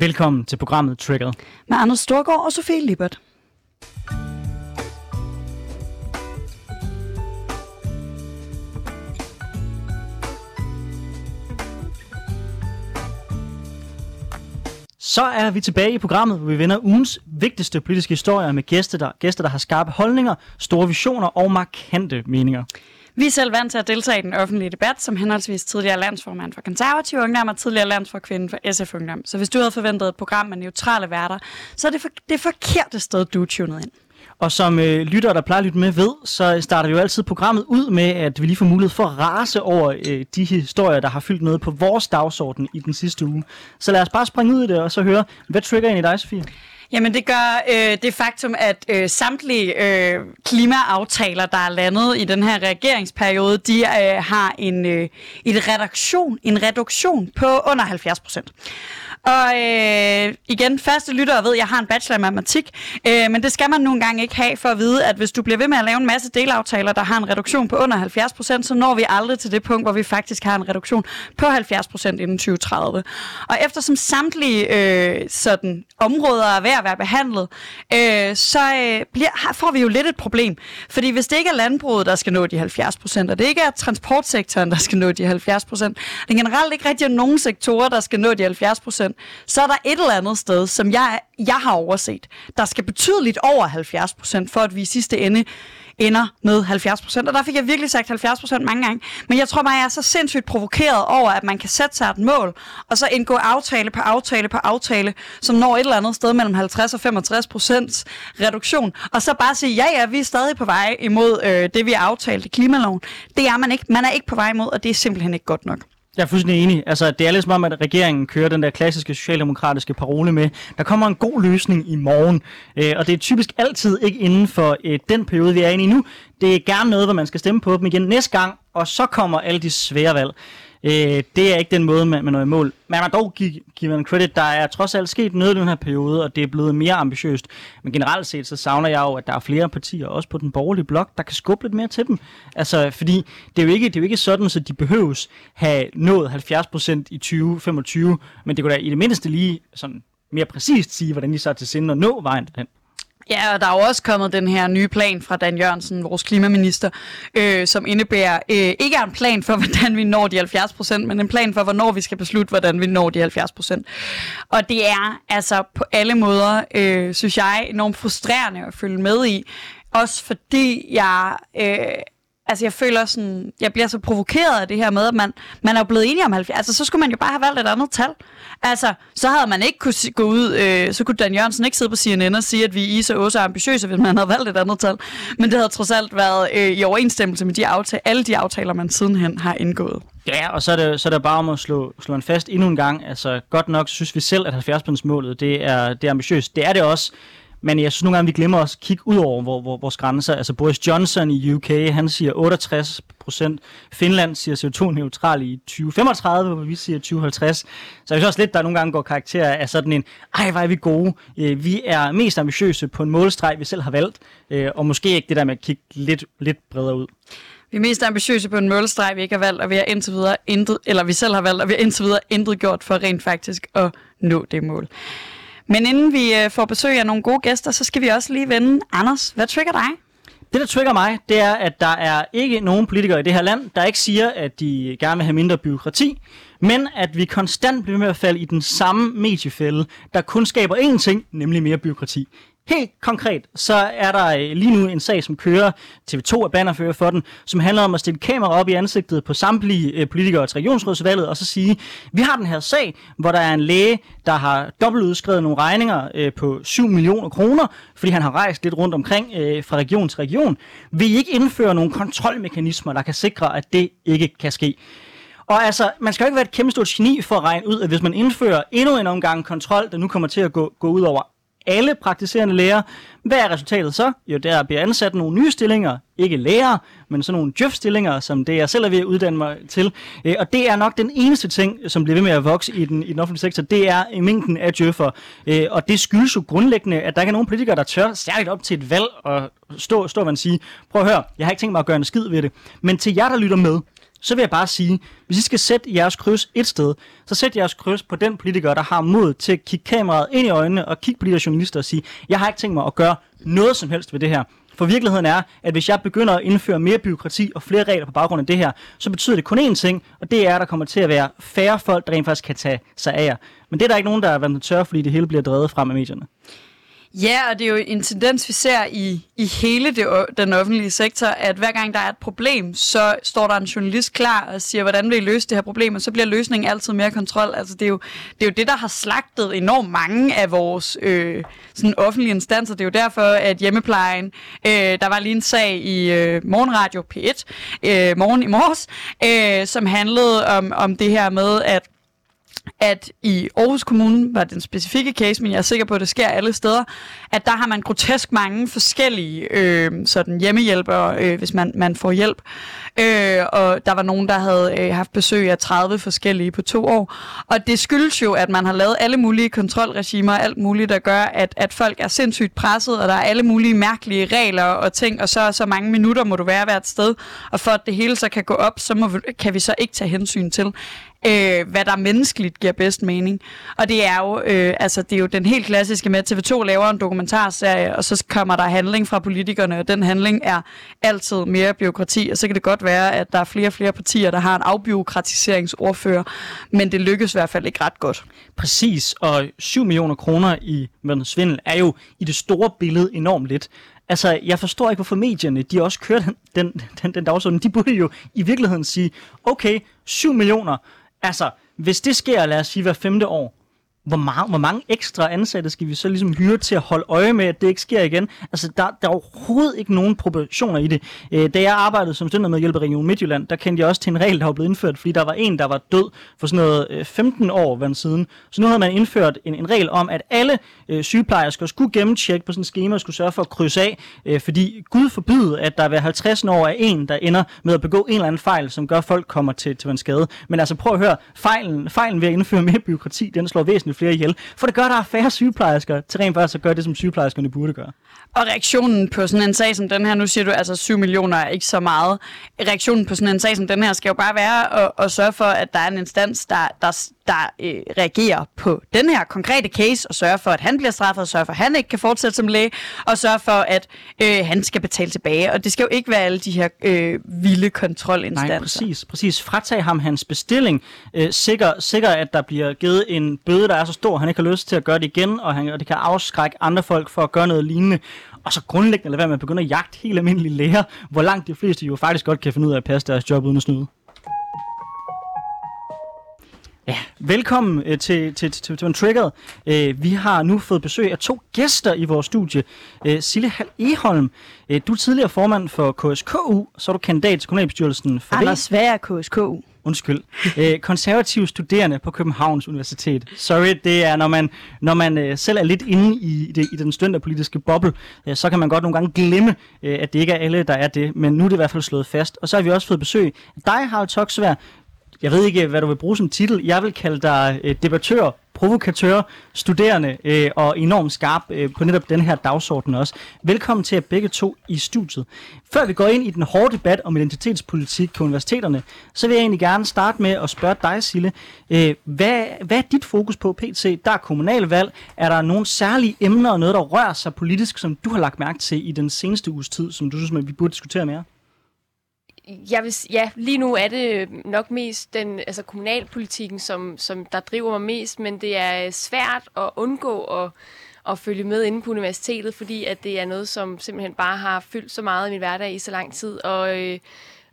[0.00, 1.32] Velkommen til programmet Triggered.
[1.68, 3.20] Med Anders Storgård og Sofie Lippert.
[14.98, 18.98] Så er vi tilbage i programmet, hvor vi vender ugens vigtigste politiske historier med gæster,
[18.98, 22.64] der, gæster, der har skarpe holdninger, store visioner og markante meninger.
[23.18, 26.52] Vi er selv vant til at deltage i den offentlige debat, som henholdsvis tidligere landsformand
[26.52, 29.24] for konservative ungdom og tidligere landsforkvinde for SF Ungdom.
[29.24, 31.38] Så hvis du havde forventet et program med neutrale værter,
[31.76, 33.90] så er det for, det forkerte sted, du er tunet ind.
[34.38, 37.22] Og som øh, lytter, der plejer at lytte med, ved, så starter vi jo altid
[37.22, 41.00] programmet ud med, at vi lige får mulighed for at rase over øh, de historier,
[41.00, 43.44] der har fyldt noget på vores dagsorden i den sidste uge.
[43.78, 46.02] Så lad os bare springe ud i det, og så høre, hvad trigger ind i
[46.02, 46.44] dig, Sofie?
[46.92, 52.24] Jamen det gør øh, det faktum, at øh, samtlige øh, klimaaftaler, der er landet i
[52.24, 55.08] den her regeringsperiode, de øh, har en, øh,
[55.44, 58.52] en, reduktion, en reduktion på under 70 procent.
[59.28, 62.70] Og øh, igen, faste lyttere ved, at jeg har en bachelor i matematik,
[63.06, 65.42] øh, men det skal man nogle gange ikke have for at vide, at hvis du
[65.42, 68.62] bliver ved med at lave en masse delaftaler, der har en reduktion på under 70%,
[68.62, 71.04] så når vi aldrig til det punkt, hvor vi faktisk har en reduktion
[71.36, 73.02] på 70% inden 2030.
[73.48, 77.48] Og eftersom samtlige øh, sådan, områder er ved at være behandlet,
[77.92, 80.56] øh, så øh, bliver, får vi jo lidt et problem.
[80.90, 83.70] Fordi hvis det ikke er landbruget, der skal nå de 70%, og det ikke er
[83.70, 85.94] transportsektoren, der skal nå de 70%, det
[86.28, 89.12] er generelt ikke rigtig nogen sektorer, der skal nå de 70%,
[89.46, 93.38] så er der et eller andet sted, som jeg, jeg har overset, der skal betydeligt
[93.38, 95.44] over 70 procent, for at vi i sidste ende
[95.98, 97.28] ender med 70 procent.
[97.28, 99.00] Og der fik jeg virkelig sagt 70 procent mange gange.
[99.28, 102.10] Men jeg tror bare, jeg er så sindssygt provokeret over, at man kan sætte sig
[102.10, 102.54] et mål,
[102.90, 106.54] og så indgå aftale på aftale på aftale, som når et eller andet sted mellem
[106.54, 108.04] 50 og 65 procents
[108.40, 108.92] reduktion.
[109.12, 111.92] Og så bare sige, ja ja, vi er stadig på vej imod øh, det, vi
[111.92, 113.00] har aftalt i klimaloven.
[113.36, 113.84] Det er man ikke.
[113.88, 115.78] Man er ikke på vej imod, og det er simpelthen ikke godt nok.
[116.18, 116.82] Jeg er fuldstændig enig.
[116.86, 120.48] Altså, det er lidt som om, at regeringen kører den der klassiske socialdemokratiske parole med,
[120.78, 122.42] der kommer en god løsning i morgen.
[122.76, 125.84] Øh, og det er typisk altid ikke inden for øh, den periode, vi er inde
[125.84, 126.04] i nu.
[126.40, 129.06] Det er gerne noget, hvor man skal stemme på dem igen næste gang, og så
[129.06, 130.30] kommer alle de svære valg.
[130.84, 132.72] Øh, det er ikke den måde, man, man når i mål.
[132.88, 134.36] Men man dog give, give man credit.
[134.36, 136.94] Der er trods alt sket noget i den her periode, og det er blevet mere
[136.94, 137.46] ambitiøst.
[137.82, 140.52] Men generelt set, så savner jeg jo, at der er flere partier, også på den
[140.52, 142.18] borgerlige blok, der kan skubbe lidt mere til dem.
[142.56, 143.24] Altså, fordi
[143.56, 147.02] det er jo ikke, det er jo ikke sådan, at de behøves have nået 70%
[147.10, 150.02] i 2025, men det kunne da i det mindste lige sådan
[150.32, 152.66] mere præcist sige, hvordan de så er til sinde at nå vejen den.
[153.30, 156.22] Ja, og der er jo også kommet den her nye plan fra Dan Jørgensen, vores
[156.22, 156.90] klimaminister,
[157.34, 161.06] øh, som indebærer øh, ikke er en plan for, hvordan vi når de 70 procent,
[161.06, 163.86] men en plan for, hvornår vi skal beslutte, hvordan vi når de 70 procent.
[164.48, 169.26] Og det er altså på alle måder, øh, synes jeg, enormt frustrerende at følge med
[169.26, 169.50] i.
[169.94, 171.36] Også fordi jeg...
[171.60, 172.02] Øh,
[172.48, 175.32] altså jeg føler sådan, jeg bliver så provokeret af det her med, at man,
[175.62, 176.58] man er blevet enige om 70.
[176.58, 178.10] Altså så skulle man jo bare have valgt et andet tal.
[178.62, 181.88] Altså, så havde man ikke kunne gå ud, øh, så kunne Dan Jørgensen ikke sidde
[181.90, 184.48] på CNN og sige, at vi i så også er ambitiøse, hvis man havde valgt
[184.48, 184.96] et andet tal.
[185.38, 188.72] Men det havde trods alt været øh, i overensstemmelse med de aftale, alle de aftaler,
[188.72, 190.02] man sidenhen har indgået.
[190.26, 192.48] Ja, og så er, det, så er det bare om at slå, slå en fast
[192.48, 193.06] endnu en gang.
[193.06, 196.56] Altså, godt nok synes vi selv, at 70%-målet, det er, det er ambitiøst.
[196.56, 197.12] Det er det også.
[197.60, 200.34] Men jeg synes nogle gange, vi glemmer at kigge ud over hvor, hvor, vores grænser.
[200.34, 203.60] Altså Boris Johnson i UK, han siger 68 procent.
[203.92, 207.58] Finland siger CO2-neutral i 2035, hvor vi siger 2050.
[207.58, 207.64] Så
[208.14, 210.04] jeg synes også lidt, der nogle gange går karakter af sådan en,
[210.34, 211.14] ej, hvor er vi gode.
[211.36, 214.18] Øh, vi er mest ambitiøse på en målstreg, vi selv har valgt.
[214.50, 217.06] Øh, og måske ikke det der med at kigge lidt, lidt bredere ud.
[217.70, 220.12] Vi er mest ambitiøse på en målstreg, vi ikke har valgt, og vi har indtil
[220.12, 222.94] videre intet, eller vi selv har valgt, og vi har indtil videre intet gjort for
[222.94, 224.88] rent faktisk at nå det mål.
[225.68, 228.48] Men inden vi øh, får besøg af nogle gode gæster, så skal vi også lige
[228.48, 228.80] vende.
[228.92, 229.88] Anders, hvad trigger dig?
[230.52, 233.42] Det, der trigger mig, det er, at der er ikke nogen politikere i det her
[233.42, 236.20] land, der ikke siger, at de gerne vil have mindre byråkrati,
[236.60, 240.76] men at vi konstant bliver med at falde i den samme mediefælde, der kun skaber
[240.76, 242.28] én ting, nemlig mere byråkrati.
[242.68, 245.70] Helt konkret, så er der øh, lige nu en sag, som kører,
[246.10, 249.34] TV2 er bannerfører for den, som handler om at stille kamera op i ansigtet på
[249.34, 251.76] samtlige øh, politikere til regionsrådsvalget, og så sige,
[252.12, 256.08] vi har den her sag, hvor der er en læge, der har dobbeltudskrevet nogle regninger
[256.14, 257.66] øh, på 7 millioner kroner,
[257.96, 260.56] fordi han har rejst lidt rundt omkring øh, fra region til region.
[260.92, 264.74] Vil I ikke indføre nogle kontrolmekanismer, der kan sikre, at det ikke kan ske?
[265.46, 267.80] Og altså, man skal jo ikke være et kæmpe stort geni for at regne ud,
[267.80, 270.88] at hvis man indfører endnu en omgang kontrol, der nu kommer til at gå, gå
[270.88, 271.22] ud over
[271.66, 272.82] alle praktiserende læger.
[273.22, 274.12] Hvad er resultatet så?
[274.26, 276.78] Jo, der bliver ansat nogle nye stillinger, ikke læger,
[277.08, 279.92] men sådan nogle djøf-stillinger, som det jeg selv er ved at uddanne mig til.
[280.24, 282.84] Øh, og det er nok den eneste ting, som bliver ved med at vokse i
[282.84, 285.10] den, i den offentlige sektor, det er mængden af djøffer.
[285.46, 288.48] Øh, og det skyldes jo grundlæggende, at der ikke er nogen politikere, der tør særligt
[288.48, 291.60] op til et valg og stå, stå og sige, prøv at høre, jeg har ikke
[291.60, 292.52] tænkt mig at gøre en skid ved det.
[292.80, 293.80] Men til jer, der lytter med,
[294.20, 296.94] så vil jeg bare sige, hvis I skal sætte jeres kryds et sted,
[297.26, 300.46] så sæt jeres kryds på den politiker, der har mod til at kigge kameraet ind
[300.46, 302.86] i øjnene og kigge på de der journalister og sige, jeg har ikke tænkt mig
[302.86, 304.44] at gøre noget som helst ved det her.
[304.74, 308.12] For virkeligheden er, at hvis jeg begynder at indføre mere byråkrati og flere regler på
[308.12, 310.66] baggrund af det her, så betyder det kun én ting, og det er, at der
[310.66, 313.36] kommer til at være færre folk, der rent faktisk kan tage sig af jer.
[313.70, 315.70] Men det er der ikke nogen, der er været tør, fordi det hele bliver drevet
[315.70, 316.26] frem af medierne.
[317.14, 320.06] Ja, og det er jo en tendens, vi ser i, i hele det,
[320.36, 324.12] den offentlige sektor, at hver gang der er et problem, så står der en journalist
[324.12, 326.92] klar og siger, hvordan vil I løse det her problem, og så bliver løsningen altid
[326.92, 327.54] mere kontrol.
[327.54, 328.00] Altså, det, er jo,
[328.38, 331.44] det er jo det, der har slagtet enormt mange af vores øh,
[331.74, 332.74] sådan offentlige instanser.
[332.74, 334.24] Det er jo derfor, at hjemmeplejen,
[334.66, 337.42] øh, der var lige en sag i øh, Morgenradio P1,
[337.82, 338.86] øh, morgen i morges,
[339.24, 341.82] øh, som handlede om, om det her med, at
[342.80, 346.08] at i Aarhus Kommune var den specifikke case, men jeg er sikker på, at det
[346.08, 346.84] sker alle steder,
[347.32, 352.12] at der har man grotesk mange forskellige øh, sådan hjemmehjælpere, øh, hvis man, man får
[352.12, 352.42] hjælp.
[353.00, 356.84] Øh, og der var nogen, der havde øh, haft besøg af 30 forskellige på to
[356.84, 357.14] år.
[357.46, 361.22] Og det skyldes jo, at man har lavet alle mulige kontrolregimer, alt muligt, der gør,
[361.22, 365.22] at, at folk er sindssygt presset, og der er alle mulige mærkelige regler og ting,
[365.22, 367.14] og så så mange minutter må du være hvert sted.
[367.52, 369.94] Og for at det hele så kan gå op, så må, kan vi så ikke
[369.94, 370.72] tage hensyn til,
[371.26, 373.40] øh, hvad der menneskeligt giver bedst mening.
[373.76, 376.62] Og det er jo, øh, altså, det er jo den helt klassiske med, at TV2
[376.62, 380.60] laver en dokumentarserie, og så kommer der handling fra politikerne, og den handling er
[381.02, 383.92] altid mere byråkrati, og så kan det godt være, at der er flere og flere
[383.92, 386.22] partier, der har en afbyråkratiseringsordfører,
[386.70, 388.24] men det lykkes i hvert fald ikke ret godt.
[388.56, 390.88] Præcis, og 7 millioner kroner i
[391.24, 393.68] svindel er jo i det store billede enormt lidt.
[394.08, 396.72] Altså, jeg forstår ikke, hvorfor medierne, de også kører den, den,
[397.02, 397.58] den, den dagsorden.
[397.58, 399.10] De burde jo i virkeligheden sige,
[399.44, 400.76] okay, 7 millioner,
[401.22, 403.57] Altså, hvis det sker, lad os sige, hver femte år,
[404.08, 407.32] hvor, meget, hvor mange ekstra ansatte skal vi så ligesom hyre til at holde øje
[407.32, 408.28] med, at det ikke sker igen?
[408.52, 411.02] Altså, der, der er overhovedet ikke nogen proportioner i det.
[411.32, 414.00] Øh, da jeg arbejdede som student med hjælp af Region Midtjylland, der kendte jeg også
[414.00, 416.10] til en regel, der var blevet indført, fordi der var en, der var død
[416.40, 418.26] for sådan noget øh, 15 år hvad siden.
[418.50, 420.58] Så nu havde man indført en, en regel om, at alle
[420.88, 423.98] øh, sygeplejersker skulle gennemtjekke på sådan et schema og skulle sørge for at krydse af,
[424.26, 427.80] øh, fordi Gud forbyde, at der hver 50 år er en, der ender med at
[427.80, 430.26] begå en eller anden fejl, som gør, at folk kommer til, til en skade.
[430.48, 433.97] Men altså prøv at høre, fejlen, fejlen ved at indføre mere byråkrati, den slår væsentligt
[433.98, 434.36] flere ihjel.
[434.56, 436.94] For det gør, at der er færre sygeplejersker til rent faktisk at gøre det, som
[436.94, 437.92] sygeplejerskerne burde gøre.
[438.34, 441.36] Og reaktionen på sådan en sag som den her, nu siger du altså 7 millioner
[441.36, 442.18] er ikke så meget.
[442.60, 445.32] Reaktionen på sådan en sag som den her skal jo bare være at, at sørge
[445.32, 449.68] for, at der er en instans, der, der, der øh, reagerer på den her konkrete
[449.68, 451.98] case, og sørge for, at han bliver straffet, og sørge for, at han ikke kan
[451.98, 452.70] fortsætte som læge,
[453.06, 453.86] og sørge for, at
[454.22, 455.52] øh, han skal betale tilbage.
[455.52, 458.54] Og det skal jo ikke være alle de her øh, vilde kontrolinstanser.
[458.54, 459.04] Nej, præcis.
[459.04, 459.42] præcis.
[459.42, 460.82] Fratag ham hans bestilling.
[461.14, 464.28] Øh, sikker, sikker, at der bliver givet en bøde, der er så stor, at han
[464.28, 466.82] ikke har lyst til at gøre det igen, og, han, og det kan afskrække andre
[466.82, 467.98] folk for at gøre noget lignende.
[468.44, 471.46] Og så grundlæggende lade være med at begynde at jagte helt almindelige læger, hvor langt
[471.46, 473.62] de fleste jo faktisk godt kan finde ud af at passe deres job uden at
[473.62, 473.86] snyde.
[476.88, 479.30] Ja, velkommen øh, til, til, til, til Triggered.
[479.66, 482.62] Øh, vi har nu fået besøg af to gæster i vores studie.
[483.06, 484.30] Øh, Sille Hal Eholm,
[484.68, 488.58] øh, du er tidligere formand for KSKU, så er du kandidat til kommunalbestyrelsen for Anders
[488.58, 489.56] Svær KSKU.
[489.88, 490.22] Undskyld.
[490.56, 493.24] Øh, konservative studerende på Københavns Universitet.
[493.36, 494.50] Sorry, det er, når man,
[494.80, 497.92] når man øh, selv er lidt inde i, det, i den studenterpolitiske boble,
[498.26, 500.74] øh, så kan man godt nogle gange glemme, øh, at det ikke er alle, der
[500.74, 501.16] er det.
[501.16, 502.38] Men nu er det i hvert fald slået fast.
[502.42, 504.54] Og så har vi også fået besøg af dig, Harald Toksvær,
[505.22, 506.60] jeg ved ikke, hvad du vil bruge som titel.
[506.64, 509.22] Jeg vil kalde dig øh, debattør, provokatør,
[509.52, 513.14] studerende øh, og enormt skarp øh, på netop den her dagsorden også.
[513.42, 515.26] Velkommen til at begge to i studiet.
[515.72, 518.82] Før vi går ind i den hårde debat om identitetspolitik på universiteterne,
[519.14, 521.32] så vil jeg egentlig gerne starte med at spørge dig, Sille.
[521.70, 523.84] Øh, hvad, hvad er dit fokus på PT?
[524.04, 524.92] Der er kommunalvalg.
[525.16, 528.38] Er der nogle særlige emner og noget, der rører sig politisk, som du har lagt
[528.38, 531.24] mærke til i den seneste uges tid, som du synes, at vi burde diskutere mere?
[532.70, 537.26] Jeg vil, ja, lige nu er det øh, nok mest den altså kommunalpolitikken, som, som
[537.26, 540.50] der driver mig mest, men det er øh, svært at undgå at,
[541.08, 544.60] at følge med inde på universitetet, fordi at det er noget, som simpelthen bare har
[544.60, 546.44] fyldt så meget i min hverdag i så lang tid.
[546.44, 546.98] Og, øh,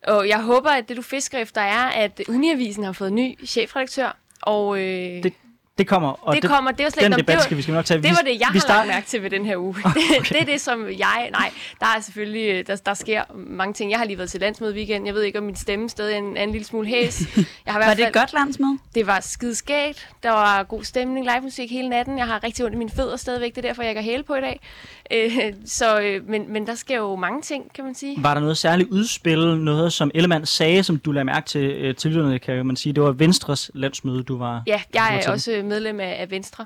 [0.07, 4.17] og jeg håber, at det du fisker efter er, at Uniavisen har fået ny chefredaktør,
[4.41, 5.33] og, øh, det,
[5.77, 6.27] det kommer.
[6.27, 8.01] Og det kommer, det var slet den debat skal vi skal nok tage.
[8.01, 9.75] Det var det, jeg vi har lagt mærke til ved den her uge.
[9.85, 10.01] Okay.
[10.19, 11.29] Det, det er det, som jeg...
[11.31, 12.67] Nej, der er selvfølgelig...
[12.67, 13.91] Der, der sker mange ting.
[13.91, 15.05] Jeg har lige været til landsmøde weekend.
[15.05, 17.21] Jeg ved ikke, om min stemme stadig er en, er en lille smule hæs.
[17.65, 18.77] Jeg har var det et godt landsmøde?
[18.95, 20.09] Det var skideskægt.
[20.23, 22.17] Der var god stemning, live musik hele natten.
[22.17, 23.55] Jeg har rigtig ondt i mine fødder stadigvæk.
[23.55, 24.59] Det er derfor, jeg har hæle på i dag.
[25.11, 28.23] Øh, så, øh, men, men der sker jo mange ting, kan man sige.
[28.23, 29.57] Var der noget særligt udspil?
[29.57, 32.93] Noget, som Ellemann sagde, som du lagde mærke til øh, til kan man sige?
[32.93, 34.63] Det var Venstres landsmøde, du var...
[34.67, 36.65] Ja, jeg er også medlem af, af Venstre.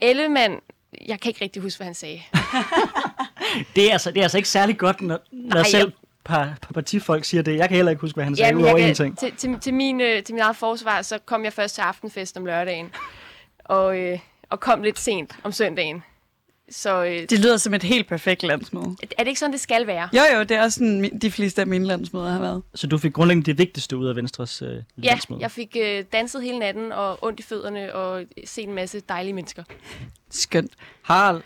[0.00, 0.60] Ellemann,
[1.06, 2.22] jeg kan ikke rigtig huske, hvad han sagde.
[3.76, 5.92] det, er altså, det er altså ikke særlig godt, når, når selv
[6.24, 7.56] par, par partifolk siger det.
[7.56, 9.18] Jeg kan heller ikke huske, hvad han sagde, Jamen, udover en ting.
[9.18, 12.36] til, til, til, min, øh, til min eget forsvar, så kom jeg først til aftenfest
[12.36, 12.90] om lørdagen.
[13.64, 14.18] Og, øh,
[14.50, 16.02] og kom lidt sent om søndagen.
[16.70, 18.96] Så øh, Det lyder som et helt perfekt landsmøde.
[19.18, 20.08] er det ikke sådan, det skal være?
[20.12, 22.62] Jo, jo, det er også sådan, de fleste af mine landsmøder har været.
[22.74, 25.40] Så du fik grundlæggende det vigtigste ud af Venstres øh, Ja, landsmøde.
[25.42, 29.32] jeg fik øh, danset hele natten og ondt i fødderne og set en masse dejlige
[29.32, 29.62] mennesker.
[30.30, 30.72] Skønt.
[31.02, 31.40] Harald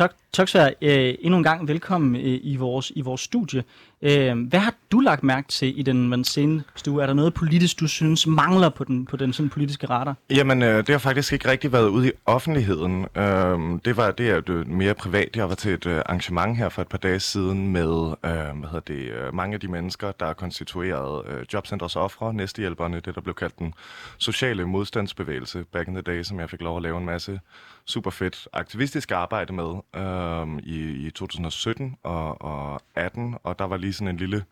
[0.00, 3.64] Tok- Toksvær, øh, endnu en gang velkommen øh, i, vores, i vores studie.
[4.02, 7.02] Øh, hvad har du lagt mærke til i den, den seneste uge?
[7.02, 10.16] Er der noget politisk, du synes mangler på den, på den sådan politiske radar?
[10.30, 13.06] Jamen, øh, det har faktisk ikke rigtig været ude i offentligheden.
[13.16, 15.36] Øhm, det var det er det mere privat.
[15.36, 18.68] Jeg var til et øh, arrangement her for et par dage siden med øh, hvad
[18.70, 23.14] hedder det, øh, mange af de mennesker, der er konstitueret øh, Jobcenters ofre, næstehjælperne, det
[23.14, 23.74] der blev kaldt den
[24.18, 27.40] sociale modstandsbevægelse back in the day, som jeg fik lov at lave en masse
[27.88, 33.76] super fedt aktivistisk arbejde med øh, i, i 2017 og, og 18, og der var
[33.76, 34.44] lige sådan en lille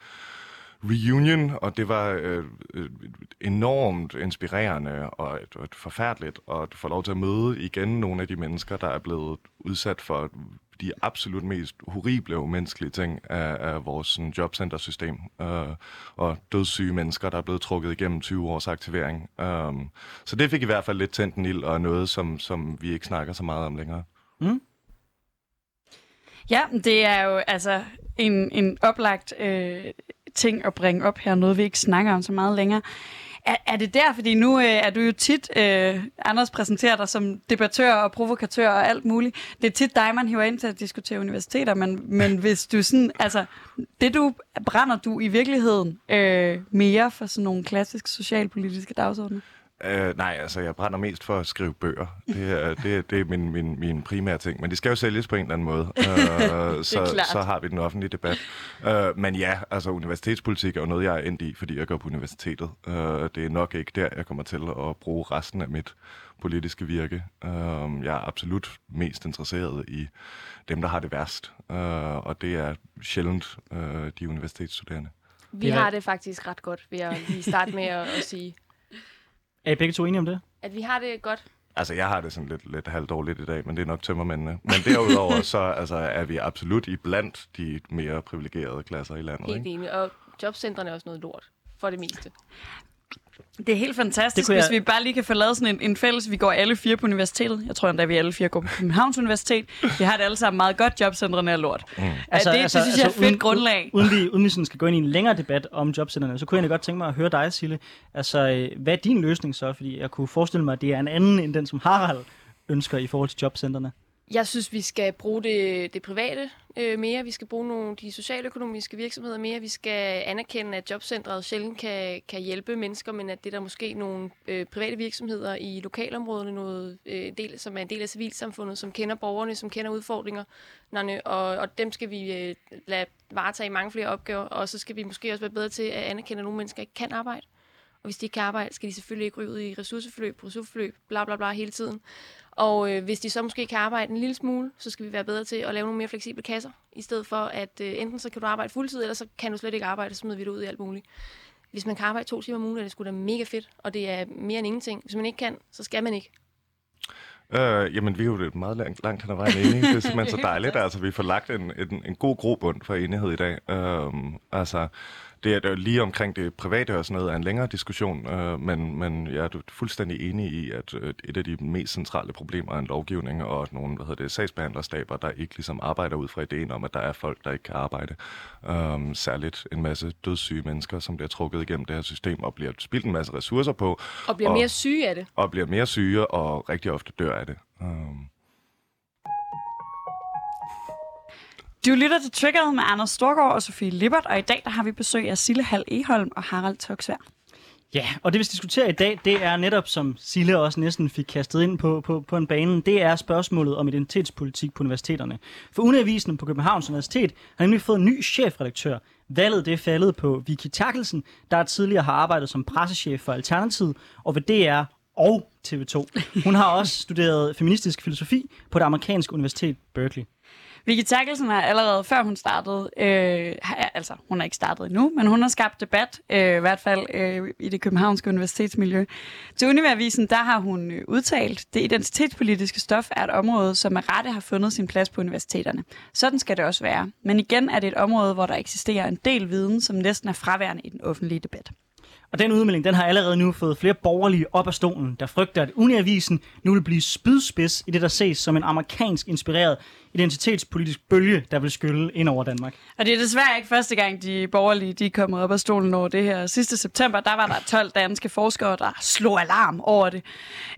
[0.84, 2.90] reunion, og det var øh, øh,
[3.40, 8.28] enormt inspirerende og et, et forfærdeligt at få lov til at møde igen nogle af
[8.28, 10.30] de mennesker, der er blevet udsat for
[10.80, 15.18] de absolut mest horrible umenneskelige ting af, af vores sådan, jobcentersystem.
[15.40, 15.68] Øh,
[16.16, 19.30] og dødssyge mennesker, der er blevet trukket igennem 20 års aktivering.
[19.40, 19.72] Øh,
[20.24, 22.92] så det fik i hvert fald lidt tændt en ild, og noget, som, som vi
[22.92, 24.02] ikke snakker så meget om længere.
[24.40, 24.60] Mm.
[26.50, 27.84] Ja, det er jo altså
[28.16, 29.84] en, en oplagt øh,
[30.34, 32.82] ting at bringe op her, noget vi ikke snakker om så meget længere.
[33.46, 37.08] Er, er det der, fordi nu øh, er du jo tit, øh, Anders præsenterer dig
[37.08, 39.36] som debattør og provokatør og alt muligt.
[39.62, 42.82] Det er tit dig, man hiver ind til at diskutere universiteter, men, men hvis du
[42.82, 43.44] sådan, altså,
[44.00, 44.34] det du,
[44.66, 49.40] brænder du i virkeligheden øh, mere for sådan nogle klassiske socialpolitiske dagsordner?
[49.84, 52.06] Uh, nej, altså jeg brænder mest for at skrive bøger.
[52.26, 54.60] Det er, det, er- det er min, min, min primære ting.
[54.60, 55.84] Men det skal jo sælges på en eller anden måde.
[55.96, 57.26] Uh, så, klart.
[57.32, 58.38] så har vi den offentlige debat.
[58.86, 61.96] Uh, men ja, altså universitetspolitik er jo noget, jeg er endt i, fordi jeg går
[61.96, 62.70] på universitetet.
[62.86, 65.94] Uh, det er nok ikke der, jeg kommer til at bruge resten af mit
[66.42, 67.22] politiske virke.
[67.44, 67.50] Uh,
[68.04, 70.08] jeg er absolut mest interesseret i
[70.68, 71.52] dem, der har det værst.
[71.68, 71.76] Uh,
[72.26, 73.78] og det er sjældent uh,
[74.20, 75.08] de universitetsstuderende.
[75.52, 78.56] Vi har det faktisk ret godt, vil jeg lige starte med at, at sige.
[79.66, 80.40] Er I begge to enige om det?
[80.62, 81.44] At vi har det godt.
[81.76, 84.58] Altså, jeg har det sådan lidt, lidt halvdårligt i dag, men det er nok tømmermændene.
[84.62, 89.46] Men derudover, så altså, er vi absolut i blandt de mere privilegerede klasser i landet.
[89.46, 89.92] Helt enig.
[89.92, 90.10] Og
[90.42, 91.50] jobcentrene er også noget lort.
[91.78, 92.30] For det meste.
[93.58, 95.90] Det er helt fantastisk, kunne hvis jeg- vi bare lige kan få lavet sådan en,
[95.90, 96.30] en fælles...
[96.30, 97.64] Vi går alle fire på universitetet.
[97.66, 99.64] Jeg tror endda, vi alle fire går på Københavns Universitet.
[99.98, 101.00] Vi har det alle sammen meget godt.
[101.00, 101.84] Jobcentrene er lort.
[101.98, 102.04] Mm.
[102.32, 103.90] Altså, det, altså, det synes jeg er et fedt uden- grundlag.
[103.92, 106.46] Uden vi, uden vi sådan skal gå ind i en længere debat om jobcentrene, så
[106.46, 107.78] kunne jeg egentlig godt tænke mig at høre dig, Sille.
[108.14, 109.72] Altså, øh, hvad er din løsning så?
[109.72, 112.18] Fordi jeg kunne forestille mig, at det er en anden end den, som Harald
[112.68, 113.92] ønsker i forhold til jobcentrene.
[114.30, 117.24] Jeg synes, vi skal bruge det, det private øh, mere.
[117.24, 119.60] Vi skal bruge nogle de socialøkonomiske virksomheder mere.
[119.60, 123.62] Vi skal anerkende, at jobcentret sjældent kan, kan hjælpe mennesker, men at det er der
[123.62, 128.08] måske nogle øh, private virksomheder i lokalområderne, noget, øh, del, som er en del af
[128.08, 132.54] civilsamfundet, som kender borgerne, som kender udfordringerne, og, og dem skal vi øh,
[132.86, 136.02] lade varetage mange flere opgaver, og så skal vi måske også være bedre til at
[136.02, 137.46] anerkende, at nogle mennesker ikke kan arbejde.
[138.02, 140.96] Og hvis de ikke kan arbejde, skal de selvfølgelig ikke ryge ud i ressourceforløb, ressourceforløb,
[141.08, 142.00] bla bla bla hele tiden.
[142.56, 145.24] Og øh, hvis de så måske kan arbejde en lille smule, så skal vi være
[145.24, 148.30] bedre til at lave nogle mere fleksible kasser, i stedet for at øh, enten så
[148.30, 150.50] kan du arbejde fuldtid, eller så kan du slet ikke arbejde, så smider vi det
[150.50, 151.06] ud i alt muligt.
[151.70, 153.94] Hvis man kan arbejde to timer om ugen, er det sgu da mega fedt, og
[153.94, 155.02] det er mere end ingenting.
[155.04, 156.30] Hvis man ikke kan, så skal man ikke.
[157.50, 159.82] Øh, jamen, vi er jo lidt meget langt, langt hen ad vejen enige.
[159.82, 160.76] Det er simpelthen så dejligt.
[160.76, 163.58] Altså, vi får lagt en, en, en god grobund for enighed i dag.
[163.70, 164.88] Øhm, altså,
[165.46, 167.66] det er, det er jo lige omkring det private og sådan noget er en længere
[167.66, 171.92] diskussion, øh, men, men jeg er fuldstændig enig i, at øh, et af de mest
[171.92, 176.16] centrale problemer er en lovgivning og nogle hvad hedder det, sagsbehandlerstaber, der ikke ligesom arbejder
[176.16, 178.14] ud fra ideen om, at der er folk, der ikke kan arbejde.
[178.68, 182.72] Øhm, særligt en masse dødssyge mennesker, som bliver trukket igennem det her system og bliver
[182.78, 185.26] spildt en masse ressourcer på, Og bliver Og- mere syge af det.
[185.36, 187.56] og bliver mere syge og rigtig ofte dør af det.
[187.80, 188.26] Um,
[191.86, 194.82] Du lytter til Triggeret med Anders Storgård og Sofie Lippert, og i dag der har
[194.82, 197.16] vi besøg af Sille Hal Eholm og Harald Toksvær.
[197.94, 201.10] Ja, og det vi skal diskutere i dag, det er netop, som Sille også næsten
[201.10, 205.38] fik kastet ind på, på, på en bane, det er spørgsmålet om identitetspolitik på universiteterne.
[205.72, 208.98] For Uneavisen på Københavns Universitet har nemlig fået en ny chefredaktør.
[209.28, 213.96] Valget det er faldet på Vicky Takkelsen, der tidligere har arbejdet som pressechef for Alternativet
[214.24, 214.84] og ved DR
[215.16, 216.04] og TV2.
[216.44, 220.24] Hun har også studeret feministisk filosofi på det amerikanske universitet Berkeley.
[220.86, 225.12] Vicky Terkelsen har allerede før hun startede, øh, har, altså hun har ikke startet endnu,
[225.16, 229.04] men hun har skabt debat, øh, i hvert fald øh, i det københavnske universitetsmiljø.
[229.56, 234.02] Til Univervisen, der har hun øh, udtalt, det identitetspolitiske stof er et område, som med
[234.08, 235.84] rette har fundet sin plads på universiteterne.
[236.14, 237.10] Sådan skal det også være.
[237.24, 240.32] Men igen er det et område, hvor der eksisterer en del viden, som næsten er
[240.32, 241.70] fraværende i den offentlige debat.
[242.32, 245.62] Og den udmelding, den har allerede nu fået flere borgerlige op af stolen, der frygter,
[245.62, 249.76] at Uniavisen nu vil blive spydspids i det, der ses som en amerikansk inspireret
[250.16, 252.74] identitetspolitisk bølge, der vil skylle ind over Danmark.
[252.98, 255.94] Og det er desværre ikke første gang, de borgerlige de er kommet op af stolen
[255.94, 256.46] over det her.
[256.46, 260.22] Sidste september, der var der 12 danske forskere, der slog alarm over det.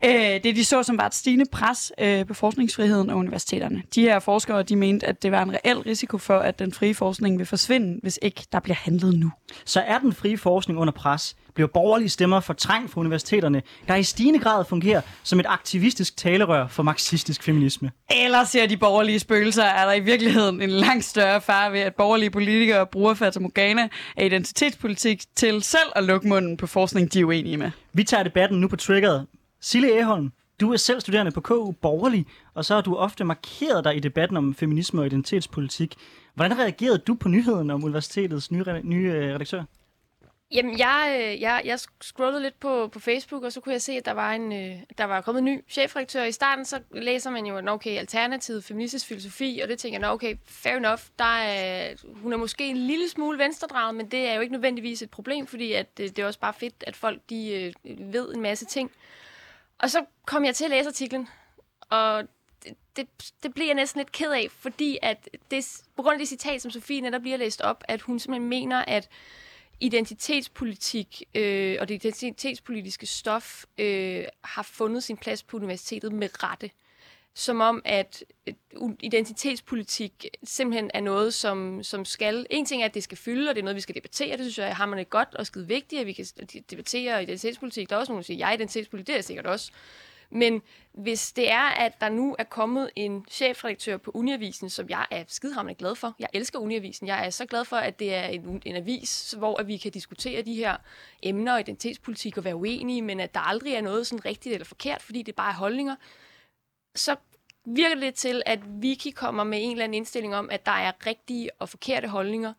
[0.04, 3.82] Øh, det de så som var et stigende pres øh, på forskningsfriheden og universiteterne.
[3.94, 6.94] De her forskere, de mente, at det var en reel risiko for, at den frie
[6.94, 9.32] forskning vil forsvinde, hvis ikke der bliver handlet nu.
[9.64, 14.02] Så er den frie forskning under pres, bliver borgerlige stemmer fortrængt fra universiteterne, der i
[14.02, 17.90] stigende grad fungerer som et aktivistisk talerør for marxistisk feminisme.
[18.10, 21.94] Eller ser de borgerlige spøgelser, er der i virkeligheden en langt større fare ved, at
[21.94, 27.20] borgerlige politikere bruger Fata Morgana af identitetspolitik til selv at lukke munden på forskning, de
[27.20, 27.70] er uenige med.
[27.92, 29.26] Vi tager debatten nu på triggeret.
[29.60, 33.84] Sille Eholm, du er selv studerende på KU Borgerlig, og så har du ofte markeret
[33.84, 35.94] dig i debatten om feminisme og identitetspolitik.
[36.34, 39.62] Hvordan reagerede du på nyheden om universitetets nye, nye øh, redaktør?
[40.50, 43.92] Jamen, jeg, øh, jeg, jeg scrollede lidt på, på Facebook, og så kunne jeg se,
[43.92, 46.24] at der var, en, øh, der var kommet en ny chefredaktør.
[46.24, 50.08] I starten så læser man jo, at okay, alternativ feministisk filosofi, og det tænker jeg,
[50.08, 51.02] okay, fair enough.
[51.18, 55.02] Der er, hun er måske en lille smule venstredraget, men det er jo ikke nødvendigvis
[55.02, 58.40] et problem, fordi at, øh, det, er også bare fedt, at folk de, ved en
[58.40, 58.90] masse ting.
[59.78, 61.28] Og så kom jeg til at læse artiklen,
[61.90, 62.24] og
[62.64, 63.08] det, det,
[63.42, 66.62] det bliver jeg næsten lidt ked af, fordi at det, på grund af det citat,
[66.62, 69.08] som Sofie netop bliver læst op, at hun simpelthen mener, at
[69.80, 76.70] identitetspolitik øh, og det identitetspolitiske stof øh, har fundet sin plads på universitetet med rette.
[77.34, 78.54] Som om, at øh,
[79.00, 82.46] identitetspolitik simpelthen er noget, som, som skal...
[82.50, 84.36] En ting er, at det skal fylde, og det er noget, vi skal debattere.
[84.36, 86.26] Det synes jeg har man godt og skide vigtigt, at vi kan
[86.70, 87.90] debattere identitetspolitik.
[87.90, 89.72] Der er også nogen, der siger, at jeg er identitetspolitik, det er sikkert også.
[90.30, 95.06] Men hvis det er, at der nu er kommet en chefredaktør på Uniavisen, som jeg
[95.10, 96.14] er skidehamrende glad for.
[96.18, 97.06] Jeg elsker Uniavisen.
[97.06, 99.92] Jeg er så glad for, at det er en, en avis, hvor at vi kan
[99.92, 100.76] diskutere de her
[101.22, 104.64] emner og identitetspolitik og være uenige, men at der aldrig er noget sådan rigtigt eller
[104.64, 105.96] forkert, fordi det bare er holdninger.
[106.94, 107.16] Så
[107.64, 110.92] virker det til, at Vicky kommer med en eller anden indstilling om, at der er
[111.06, 112.52] rigtige og forkerte holdninger,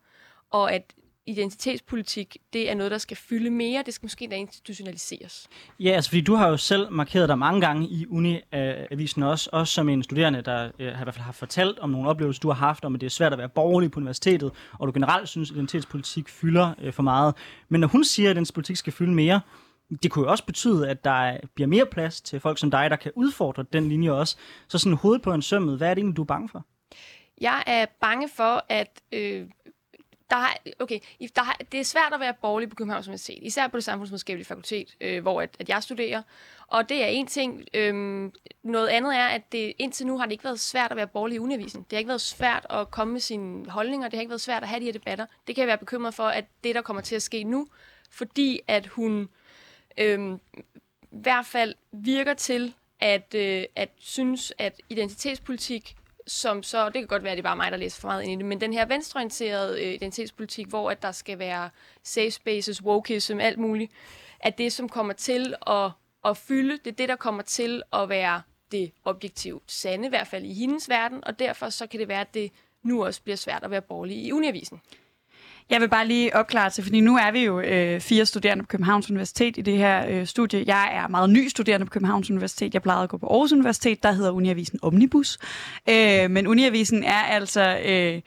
[0.49, 0.93] og at
[1.27, 3.84] identitetspolitik, det er noget, der skal fylde mere.
[3.86, 5.47] Det skal måske da institutionaliseres.
[5.79, 9.73] Ja, altså fordi du har jo selv markeret dig mange gange i Uni-avisen også, også
[9.73, 12.47] som en studerende, der øh, har i hvert fald har fortalt om nogle oplevelser, du
[12.47, 15.29] har haft, om at det er svært at være borgerlig på universitetet, og du generelt
[15.29, 17.36] synes, at identitetspolitik fylder øh, for meget.
[17.69, 19.41] Men når hun siger, at identitetspolitik skal fylde mere,
[20.03, 22.95] det kunne jo også betyde, at der bliver mere plads til folk som dig, der
[22.95, 24.38] kan udfordre den linje også.
[24.67, 26.65] Så sådan hovedet på en sømmet, hvad er det egentlig, du er bange for?
[27.41, 29.47] Jeg er bange for, at øh,
[30.30, 31.00] der har, okay,
[31.36, 34.46] der har, det er svært at være borgerlig på Københavns Universitet, især på det samfundsvidenskabelige
[34.46, 36.22] fakultet, øh, hvor at, at jeg studerer.
[36.68, 37.65] Og det er en ting.
[37.74, 38.32] Øhm,
[38.63, 41.36] noget andet er, at det, indtil nu har det ikke været svært at være borgerlig
[41.36, 41.82] i undervisen.
[41.82, 44.08] Det har ikke været svært at komme med sine holdninger.
[44.08, 45.26] Det har ikke været svært at have de her debatter.
[45.48, 47.68] Det kan jeg være bekymret for, at det, der kommer til at ske nu,
[48.12, 49.30] fordi at hun
[49.98, 50.62] øhm, i
[51.12, 55.96] hvert fald virker til at, øh, at synes, at identitetspolitik
[56.30, 58.24] som så, det kan godt være, at det er bare mig, der læser for meget
[58.24, 61.70] ind i det, men den her venstreorienterede øh, identitetspolitik, hvor at der skal være
[62.04, 63.92] safe spaces, wokeism, alt muligt,
[64.39, 65.92] at det, som kommer til at,
[66.26, 70.28] at fylde, det er det, der kommer til at være det objektivt sande, i hvert
[70.28, 72.52] fald i hendes verden, og derfor så kan det være, at det
[72.84, 74.82] nu også bliver svært at være borgerlig i uniavisen.
[75.69, 78.67] Jeg vil bare lige opklare til, fordi nu er vi jo øh, fire studerende på
[78.67, 80.63] Københavns Universitet i det her øh, studie.
[80.67, 82.73] Jeg er meget ny studerende på Københavns Universitet.
[82.73, 84.03] Jeg plejede at gå på Aarhus Universitet.
[84.03, 85.38] Der hedder Uniavisen Omnibus.
[85.89, 87.79] Øh, men Uniavisen er altså...
[87.86, 88.21] Øh,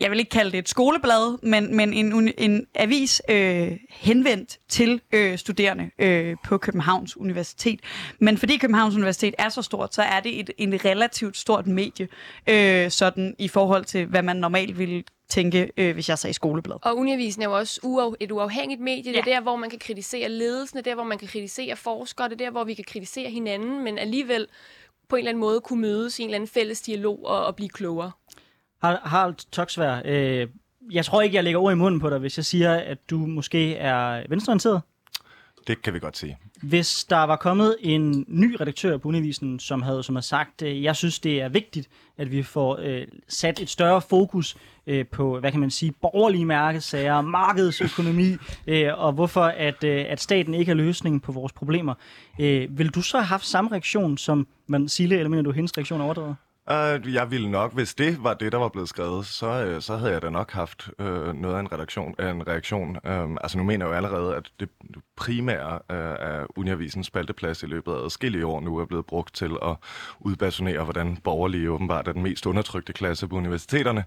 [0.00, 5.00] jeg vil ikke kalde det et skoleblad, men, men en, en avis øh, henvendt til
[5.12, 7.80] øh, studerende øh, på Københavns Universitet.
[8.18, 12.08] Men fordi Københavns Universitet er så stort, så er det et en relativt stort medie,
[12.46, 16.76] øh, sådan i forhold til, hvad man normalt ville tænke, øh, hvis jeg sagde skoleblad.
[16.82, 19.12] Og Uniavisen er jo også uaf, et uafhængigt medie.
[19.12, 19.18] Ja.
[19.18, 21.76] Det er der, hvor man kan kritisere ledelsen, det er der, hvor man kan kritisere
[21.76, 24.46] forskere, det er der, hvor vi kan kritisere hinanden, men alligevel
[25.08, 27.56] på en eller anden måde kunne mødes i en eller anden fælles dialog og, og
[27.56, 28.10] blive klogere.
[28.82, 30.48] Harald Toksvær, øh,
[30.90, 33.16] jeg tror ikke, jeg lægger ord i munden på dig, hvis jeg siger, at du
[33.16, 34.82] måske er venstreorienteret.
[35.66, 36.38] Det kan vi godt sige.
[36.62, 40.82] Hvis der var kommet en ny redaktør på Univisen, som havde, som havde sagt, øh,
[40.82, 44.56] jeg synes, det er vigtigt, at vi får øh, sat et større fokus
[44.86, 50.20] øh, på, hvad kan man sige, borgerlige mærkesager, markedsøkonomi, øh, og hvorfor at, øh, at
[50.20, 51.94] staten ikke er løsningen på vores problemer.
[52.40, 55.78] Øh, vil du så have haft samme reaktion, som man Sille, eller mener du, hendes
[55.78, 56.36] reaktion overdrevet?
[56.70, 59.96] Uh, jeg ville nok, hvis det var det, der var blevet skrevet, så, uh, så
[59.96, 62.96] havde jeg da nok haft uh, noget af en, redaktion, uh, en reaktion.
[63.08, 64.68] Um, altså nu mener jeg jo allerede, at det
[65.16, 69.50] primære uh, af Uniavisens spalteplads i løbet af adskillige år nu er blevet brugt til
[69.62, 69.76] at
[70.20, 74.04] udbasonere, hvordan borgerlige åbenbart er den mest undertrykte klasse på universiteterne.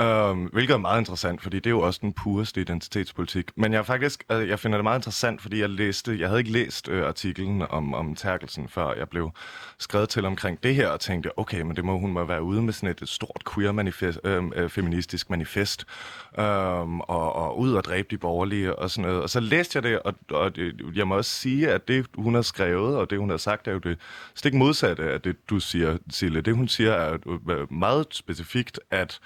[0.00, 3.50] Øhm, hvilket er meget interessant, fordi det er jo også den pureste identitetspolitik.
[3.56, 6.52] Men jeg faktisk, øh, jeg finder det meget interessant, fordi jeg læste, jeg havde ikke
[6.52, 9.30] læst øh, artiklen om, om Terkelsen, før jeg blev
[9.78, 12.62] skrevet til omkring det her, og tænkte, okay, men det må hun må være ude
[12.62, 15.84] med sådan et, et stort queer manifest, øhm, øh, feministisk manifest,
[16.38, 16.44] øh,
[16.98, 19.22] og, og ud og dræbe de borgerlige og sådan noget.
[19.22, 22.34] Og så læste jeg det, og, og det, jeg må også sige, at det, hun
[22.34, 23.98] har skrevet, og det, hun har sagt, er jo det
[24.34, 26.40] stik modsatte af det, du siger, Sille.
[26.40, 27.18] Det, hun siger, er
[27.50, 29.20] øh, meget specifikt, at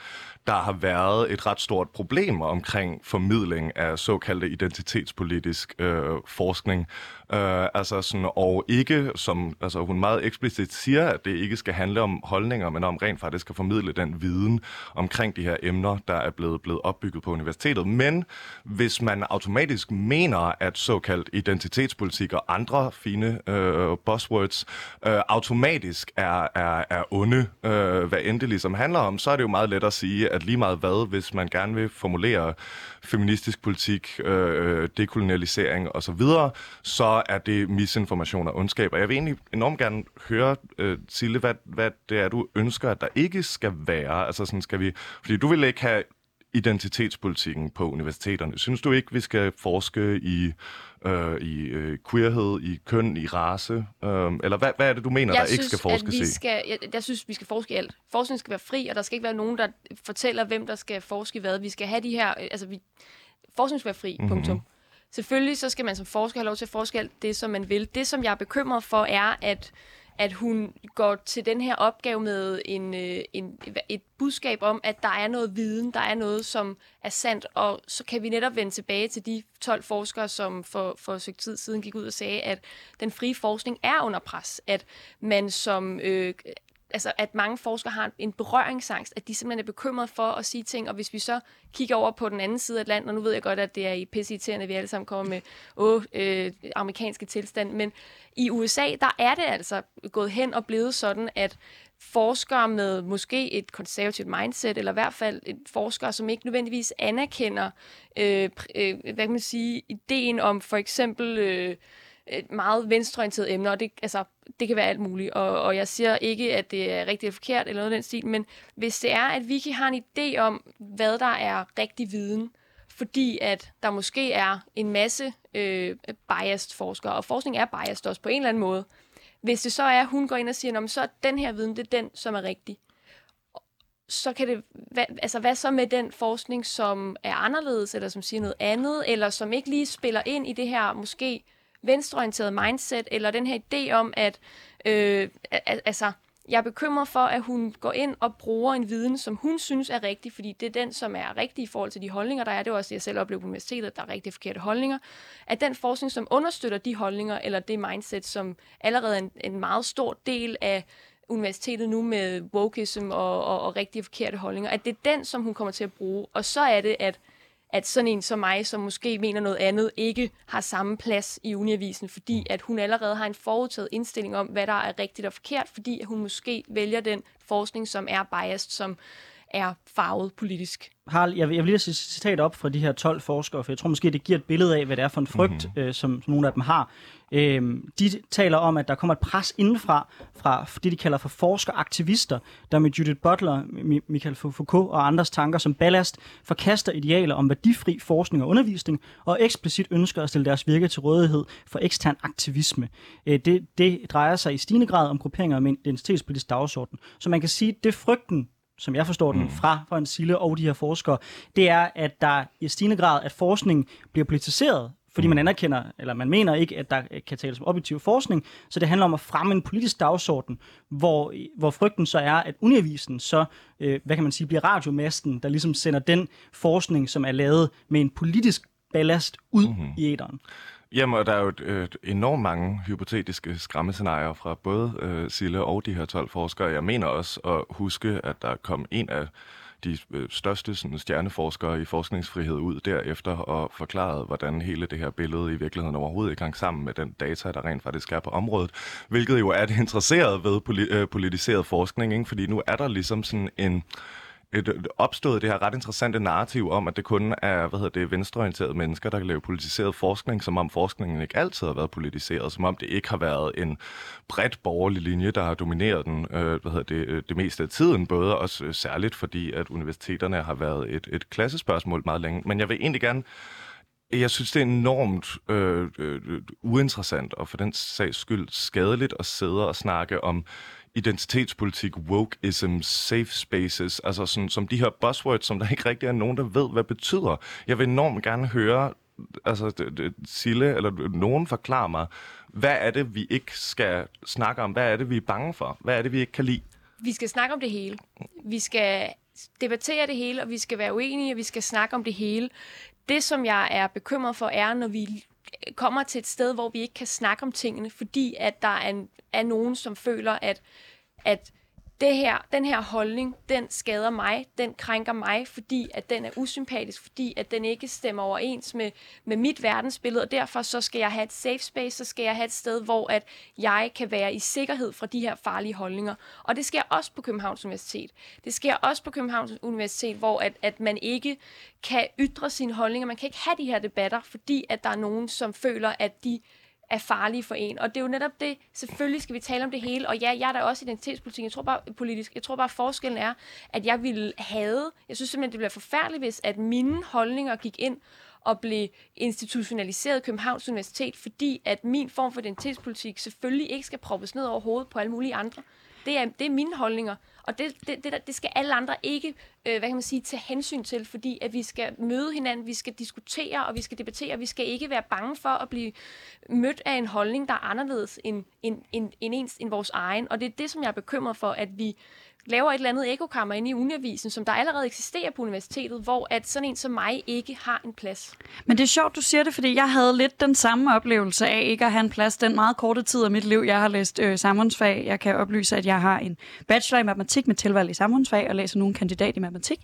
[0.46, 6.86] der har været et ret stort problem omkring formidling af såkaldte identitetspolitisk øh, forskning.
[7.32, 11.74] Øh, altså sådan, og ikke, som altså hun meget eksplicit siger, at det ikke skal
[11.74, 14.60] handle om holdninger, men om rent faktisk at formidle den viden
[14.94, 17.86] omkring de her emner, der er blevet, blevet opbygget på universitetet.
[17.86, 18.24] Men
[18.64, 24.64] hvis man automatisk mener, at såkaldt identitetspolitik og andre fine øh, buzzwords
[25.06, 29.36] øh, automatisk er, er, er onde, øh, hvad end det ligesom handler om, så er
[29.36, 32.54] det jo meget let at sige, at lige meget hvad, hvis man gerne vil formulere
[33.02, 36.50] feministisk politik, øh, øh dekolonialisering osv., så, videre,
[36.82, 38.92] så er det misinformation og ondskab.
[38.92, 42.90] Og jeg vil egentlig enormt gerne høre, øh, Sille, hvad, hvad det er, du ønsker,
[42.90, 44.26] at der ikke skal være.
[44.26, 46.02] Altså sådan skal vi, fordi du vil ikke have
[46.54, 48.58] identitetspolitikken på universiteterne.
[48.58, 50.52] Synes du ikke, vi skal forske i,
[51.06, 53.74] øh, i øh, queerhed, i køn, i race?
[53.74, 56.20] Øh, eller hvad, hvad er det, du mener, jeg der synes, ikke skal forskes at
[56.20, 56.26] vi i?
[56.26, 57.96] skal, jeg, jeg synes, vi skal forske i alt.
[58.12, 59.68] Forskning skal være fri, og der skal ikke være nogen, der
[60.04, 61.58] fortæller, hvem der skal forske i hvad.
[61.58, 62.34] Vi skal have de her...
[62.34, 62.80] Altså, vi,
[63.56, 64.28] forskning skal være fri, mm-hmm.
[64.28, 64.60] punktum.
[65.10, 67.68] Selvfølgelig så skal man som forsker have lov til at forske alt det, som man
[67.68, 67.88] vil.
[67.94, 69.72] Det, som jeg er bekymret for, er, at
[70.18, 75.02] at hun går til den her opgave med en, øh, en, et budskab om, at
[75.02, 78.56] der er noget viden, der er noget, som er sandt, og så kan vi netop
[78.56, 82.06] vende tilbage til de 12 forskere, som for, for et stykke tid siden gik ud
[82.06, 82.64] og sagde, at
[83.00, 84.84] den frie forskning er under pres, at
[85.20, 86.34] man som øh,
[86.96, 90.64] altså, at mange forskere har en berøringsangst, at de simpelthen er bekymrede for at sige
[90.64, 91.40] ting, og hvis vi så
[91.72, 93.86] kigger over på den anden side af landet, og nu ved jeg godt, at det
[93.86, 95.40] er i pisseirriterende, at vi alle sammen kommer med
[95.76, 97.92] åh, øh, amerikanske tilstand, men
[98.36, 99.82] i USA, der er det altså
[100.12, 101.58] gået hen og blevet sådan, at
[101.98, 106.92] forskere med måske et konservativt mindset, eller i hvert fald et forskere, som ikke nødvendigvis
[106.98, 107.70] anerkender,
[108.18, 111.38] øh, øh, hvad kan man sige, ideen om for eksempel...
[111.38, 111.76] Øh,
[112.50, 114.24] meget venstreorienteret emne, og det, altså,
[114.60, 115.30] det kan være alt muligt.
[115.30, 118.02] Og, og jeg siger ikke, at det er rigtigt eller forkert eller noget af den
[118.02, 122.12] stil, men hvis det er, at Vicky har en idé om, hvad der er rigtig
[122.12, 122.50] viden,
[122.88, 125.96] fordi at der måske er en masse øh,
[126.28, 128.84] biased forskere, og forskning er biased også på en eller anden måde.
[129.40, 131.76] Hvis det så er, at hun går ind og siger, så er den her viden,
[131.76, 132.78] det er den, som er rigtig.
[134.08, 138.22] Så kan det, hvad, altså hvad så med den forskning, som er anderledes, eller som
[138.22, 141.44] siger noget andet, eller som ikke lige spiller ind i det her måske
[141.82, 144.38] venstreorienteret mindset, eller den her idé om, at
[144.86, 145.28] øh,
[145.62, 146.12] altså,
[146.48, 149.90] jeg er bekymret for, at hun går ind og bruger en viden, som hun synes
[149.90, 152.52] er rigtig, fordi det er den, som er rigtig i forhold til de holdninger, der
[152.52, 152.62] er.
[152.62, 154.98] Det er også det, jeg selv oplevede på universitetet, at der er rigtig forkerte holdninger.
[155.46, 159.60] At den forskning, som understøtter de holdninger, eller det mindset, som allerede er en, en
[159.60, 160.84] meget stor del af
[161.28, 165.42] universitetet nu med wokeism og, og, og rigtig forkerte holdninger, at det er den, som
[165.42, 166.26] hun kommer til at bruge.
[166.32, 167.20] Og så er det, at
[167.70, 171.54] at sådan en som mig, som måske mener noget andet, ikke har samme plads i
[171.54, 175.32] uniavisen, fordi at hun allerede har en forudtaget indstilling om, hvad der er rigtigt og
[175.32, 178.98] forkert, fordi at hun måske vælger den forskning, som er biased, som
[179.50, 180.90] er farvet politisk.
[181.08, 183.72] Harald, jeg vil, jeg vil lige sige citat op fra de her 12 forskere, for
[183.72, 185.82] jeg tror måske, det giver et billede af, hvad det er for en frygt, mm-hmm.
[185.82, 186.90] øh, som, som nogle af dem har.
[187.32, 187.62] Øh,
[187.98, 192.38] de taler om, at der kommer et pres indenfra, fra det, de kalder for forskeraktivister,
[192.72, 193.62] der med Judith Butler,
[194.08, 199.38] Michael Foucault og andres tanker som ballast forkaster idealer om værdifri forskning og undervisning, og
[199.40, 202.88] eksplicit ønsker at stille deres virke til rådighed for ekstern aktivisme.
[203.26, 206.98] Øh, det, det drejer sig i stigende grad om grupperinger med en identitetspolitisk dagsorden.
[207.18, 209.50] Så man kan sige, at det frygten som jeg forstår den, mm.
[209.50, 211.18] fra, fra en Sille og de her forskere,
[211.56, 215.28] det er, at der i stigende grad, at forskning bliver politiseret, fordi mm.
[215.28, 218.88] man anerkender, eller man mener ikke, at der kan tales om objektiv forskning, så det
[218.88, 220.58] handler om at fremme en politisk dagsorden,
[220.90, 223.44] hvor, hvor frygten så er, at uniavisen så,
[223.80, 227.70] øh, hvad kan man sige, bliver radiomasten, der ligesom sender den forskning, som er lavet
[227.88, 228.62] med en politisk
[228.92, 229.92] ballast ud mm-hmm.
[229.98, 230.40] i æderen.
[230.92, 235.86] Jamen, der er jo et, et enormt mange hypotetiske skræmmescenarier fra både øh, Sille og
[235.86, 236.68] de her 12 forskere.
[236.68, 239.26] Jeg mener også at huske, at der kom en af
[239.84, 245.10] de øh, største sådan, stjerneforskere i forskningsfrihed ud derefter og forklarede, hvordan hele det her
[245.10, 248.30] billede i virkeligheden overhovedet ikke hang sammen med den data, der rent faktisk er på
[248.30, 248.70] området.
[249.08, 252.24] Hvilket jo er det interesseret ved øh, politiseret forskning, ikke?
[252.24, 253.82] fordi nu er der ligesom sådan en
[254.52, 258.10] et, opstået det her ret interessante narrativ om, at det kun er hvad hedder det,
[258.10, 262.52] venstreorienterede mennesker, der kan lave politiseret forskning, som om forskningen ikke altid har været politiseret,
[262.52, 263.78] som om det ikke har været en
[264.28, 267.68] bredt borgerlig linje, der har domineret den øh, hvad hedder det, øh, det meste af
[267.68, 272.42] tiden, både også øh, særligt fordi, at universiteterne har været et, et klassespørgsmål meget længe.
[272.44, 273.22] Men jeg vil egentlig gerne
[274.12, 279.14] jeg synes, det er enormt øh, øh, øh uinteressant og for den sags skyld skadeligt
[279.18, 280.44] at sidde og snakke om
[280.96, 286.12] identitetspolitik, wokeism, safe spaces, altså sådan, som de her buzzwords, som der ikke rigtig er
[286.12, 287.36] nogen, der ved, hvad betyder.
[287.66, 288.94] Jeg vil enormt gerne høre,
[289.44, 289.72] altså
[290.24, 292.06] Sille eller nogen forklare mig,
[292.48, 294.72] hvad er det, vi ikke skal snakke om?
[294.72, 295.78] Hvad er det, vi er bange for?
[295.80, 296.60] Hvad er det, vi ikke kan lide?
[296.98, 297.98] Vi skal snakke om det hele.
[298.44, 299.08] Vi skal
[299.60, 302.48] debattere det hele, og vi skal være uenige, og vi skal snakke om det hele.
[303.08, 305.24] Det, som jeg er bekymret for, er, når vi
[305.74, 308.88] kommer til et sted, hvor vi ikke kan snakke om tingene, fordi at der er,
[308.88, 310.62] en, er nogen, som føler, at,
[311.24, 311.52] at
[312.00, 316.30] det her, den her holdning, den skader mig, den krænker mig, fordi at den er
[316.36, 318.90] usympatisk, fordi at den ikke stemmer overens med,
[319.24, 322.36] med mit verdensbillede, og derfor så skal jeg have et safe space, så skal jeg
[322.36, 323.24] have et sted, hvor at
[323.58, 326.14] jeg kan være i sikkerhed fra de her farlige holdninger.
[326.42, 328.10] Og det sker også på Københavns Universitet.
[328.44, 331.36] Det sker også på Københavns Universitet, hvor at, at man ikke
[331.82, 334.96] kan ytre sine holdninger, man kan ikke have de her debatter, fordi at der er
[334.96, 336.40] nogen, som føler, at de
[336.90, 337.78] er farlige for en.
[337.78, 340.36] Og det er jo netop det, selvfølgelig skal vi tale om det hele, og ja,
[340.38, 343.34] jeg er da også identitetspolitik, jeg tror bare politisk, jeg tror bare forskellen er,
[343.68, 347.78] at jeg ville have, jeg synes simpelthen, det bliver forfærdeligt, hvis at mine holdninger gik
[347.78, 348.00] ind
[348.40, 354.34] og blev institutionaliseret Københavns Universitet, fordi at min form for identitetspolitik selvfølgelig ikke skal proppes
[354.34, 355.62] ned over hovedet på alle mulige andre.
[356.04, 357.16] Det er, det er mine holdninger,
[357.46, 359.34] og det, det, det, det skal alle andre ikke
[359.66, 362.74] øh, hvad kan man sige, tage hensyn til, fordi at vi skal møde hinanden, vi
[362.74, 365.92] skal diskutere, og vi skal debattere, vi skal ikke være bange for at blive
[366.48, 370.32] mødt af en holdning, der er anderledes end, end, end, end, ens, end vores egen.
[370.32, 371.96] Og det er det, som jeg er bekymret for, at vi
[372.46, 376.26] laver et eller andet ekokammer inde i undervisen, som der allerede eksisterer på universitetet, hvor
[376.30, 378.32] at sådan en som mig ikke har en plads.
[378.66, 381.62] Men det er sjovt, du siger det, fordi jeg havde lidt den samme oplevelse af
[381.62, 383.62] ikke at have en plads den meget korte tid af mit liv.
[383.66, 385.02] Jeg har læst øh, samfundsfag.
[385.06, 386.36] Jeg kan oplyse, at jeg har en
[386.68, 389.80] bachelor i matematik med tilvalg i samfundsfag, og læser nu en kandidat i matematik.